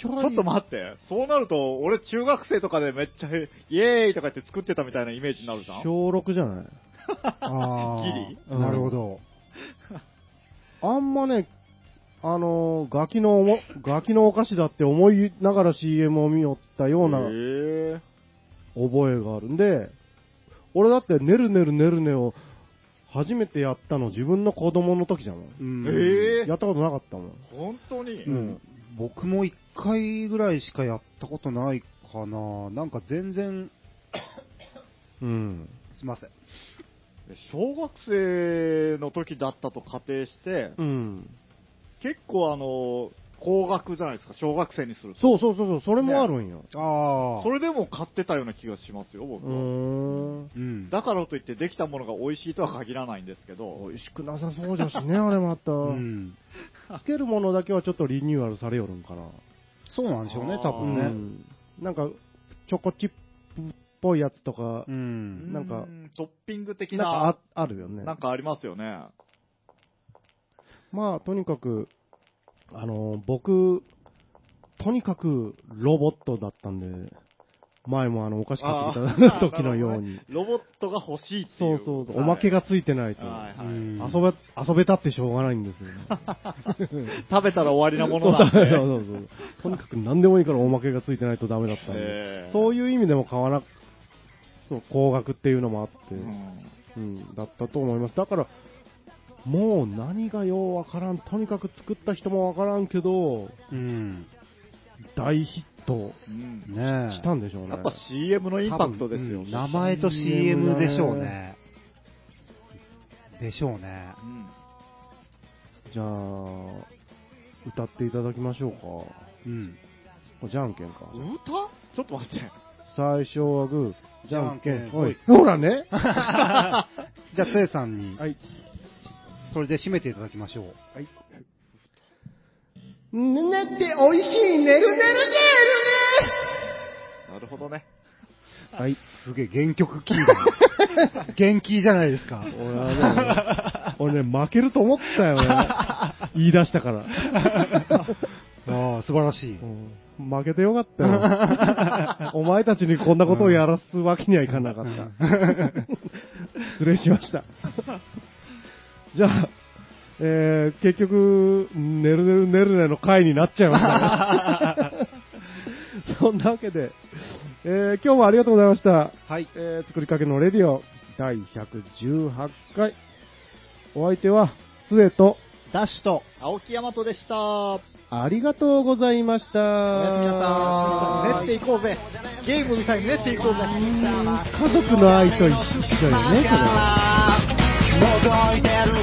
[0.00, 0.22] ちゃい。
[0.22, 6.66] ちょっと待って、そうなると、俺中学生とかでめっちゃ、イエーイとか言って作ってたみたいなイメージになるじゃん小6じゃない？
[7.40, 8.02] あ
[8.48, 9.20] ギーなるほど。
[10.82, 11.48] あんまね、
[12.22, 18.00] あのーガキのおも、ガキのお菓子だって思いながら CM を見よったようなへ
[18.74, 19.90] 覚えがあるんで、
[20.74, 22.34] 俺だってねるねるねるねを
[23.10, 25.36] 初めてやったの自分の子供の時じゃん。
[25.36, 27.26] うんええやったことなかったもん。
[27.28, 28.60] ー、本当に、うん
[28.98, 31.82] 僕も一回ぐらいしかやったことない
[32.12, 32.70] かな。
[32.70, 33.70] なんか全然、
[35.20, 35.68] うん。
[35.98, 36.30] すいません。
[37.50, 41.30] 小学生の時だったと仮定して、うん。
[42.00, 43.10] 結構あの、
[43.40, 45.20] 高額じゃないですか、小学生にすると。
[45.20, 46.64] そうそうそうそう、それもあるんよ。
[46.74, 47.42] ああ。
[47.42, 49.52] それでも買ってたような気がしますよ、僕は。
[49.52, 50.50] ん。
[50.54, 50.90] うん。
[50.90, 55.72] だからといってできたものが美味しいとは限らないんですけど、美味しくなさそうじゃしね、 あれまた。
[55.72, 56.34] うん。
[56.98, 59.28] つけるものだけはちょっとリニューアルされよるんかな。
[59.88, 61.00] そうなんでしょうね、多分ね。
[61.00, 61.44] うん。
[61.80, 62.08] なんか、
[62.68, 63.10] チョコチッ
[63.54, 63.64] プっ
[64.00, 65.52] ぽいやつとかう、ん。
[65.52, 68.04] なんかうトッピング的なんな、かああるよね。
[68.04, 69.00] なんかありますよね。
[70.92, 71.88] まあ、とにかく、
[72.72, 73.82] あの、僕、
[74.78, 77.12] とにかくロボットだったんで、
[77.86, 80.20] 前もあの、お菓子買ってきた時のように。
[80.28, 81.78] ロボットが欲しいってそいうう。
[81.84, 83.24] そうそう、おまけがついてないと。
[83.24, 84.34] はいはいうん遊べ、
[84.68, 85.94] 遊べたってしょうがないんですよね。
[87.30, 88.70] 食べたら終わりなもそうそうのなんで。
[88.70, 89.28] そうそう。
[89.62, 92.00] とにかく何でもいいからおまけがついてないとダメだったんで。
[92.00, 93.62] えーそういう意味でも買わな、
[94.68, 96.18] そう、高額っていうのもあって、う
[96.98, 98.16] うんん、だったと思います。
[98.16, 98.46] だから、
[99.44, 104.26] もう何がようわからん、とにかく作った人もわからんけど、うん。
[105.14, 107.16] 大ヒットうんねえ。
[107.16, 107.70] したんでしょうね。
[107.70, 109.40] やっぱ CM のインパクトですよ。
[109.40, 111.56] うん名前と CM でしょうね。
[113.40, 114.14] でしょうね。
[114.22, 114.46] うん
[115.92, 116.06] じゃあ、
[117.66, 118.78] 歌っていただきましょうか。
[119.46, 119.76] うん。
[120.48, 121.06] じゃんけんか。
[121.14, 121.70] 歌？
[121.94, 122.50] ちょっと待って。
[122.96, 123.94] 最初はグー、
[124.28, 125.16] じゃんけん、ほい。
[125.26, 125.84] ほらね。
[125.90, 128.36] じゃあ、つえさんに、はい。
[129.52, 130.64] それで締めていただきましょう。
[130.94, 131.08] はい。
[133.12, 135.00] ねっておいしい、ねるねる
[137.32, 137.84] なるほどね。
[138.72, 138.96] はい。
[139.24, 141.32] すげえ原曲キーだね。
[141.36, 142.44] 元気じゃないですか。
[142.58, 145.68] 俺はね、俺ね、負けると思ったよね。
[146.34, 147.04] 言い出したから。
[148.68, 149.58] ああ、素晴らしい。
[149.58, 149.88] うん
[150.18, 152.30] 負けてよかったよ。
[152.32, 154.90] お前たちにこんなことをやらすわけにはいかなかった。
[156.78, 157.44] 失礼しました。
[159.14, 159.48] じゃあ、
[160.20, 165.08] えー、結局、ねるねるねるねの回になっちゃいましたね。
[166.18, 166.92] そんなわけで、
[167.64, 169.10] えー、今日もありがとうございました。
[169.28, 169.48] はい。
[169.54, 170.82] えー、作りかけのレディオ
[171.18, 172.94] 第118回。
[173.94, 174.50] お相手は、
[174.88, 175.36] 杖と、
[175.72, 177.36] ダッシュと、青木大和でした。
[177.38, 179.58] おありがとうございました。
[179.58, 181.46] やすみなさん。
[181.46, 181.98] 練っていこうぜ。
[182.46, 183.58] ゲームみたいに練っていこうぜ。
[183.58, 185.58] 家族の愛と一緒よね、
[185.98, 186.10] それ
[186.48, 187.38] は。
[187.98, 188.94] 覗いてる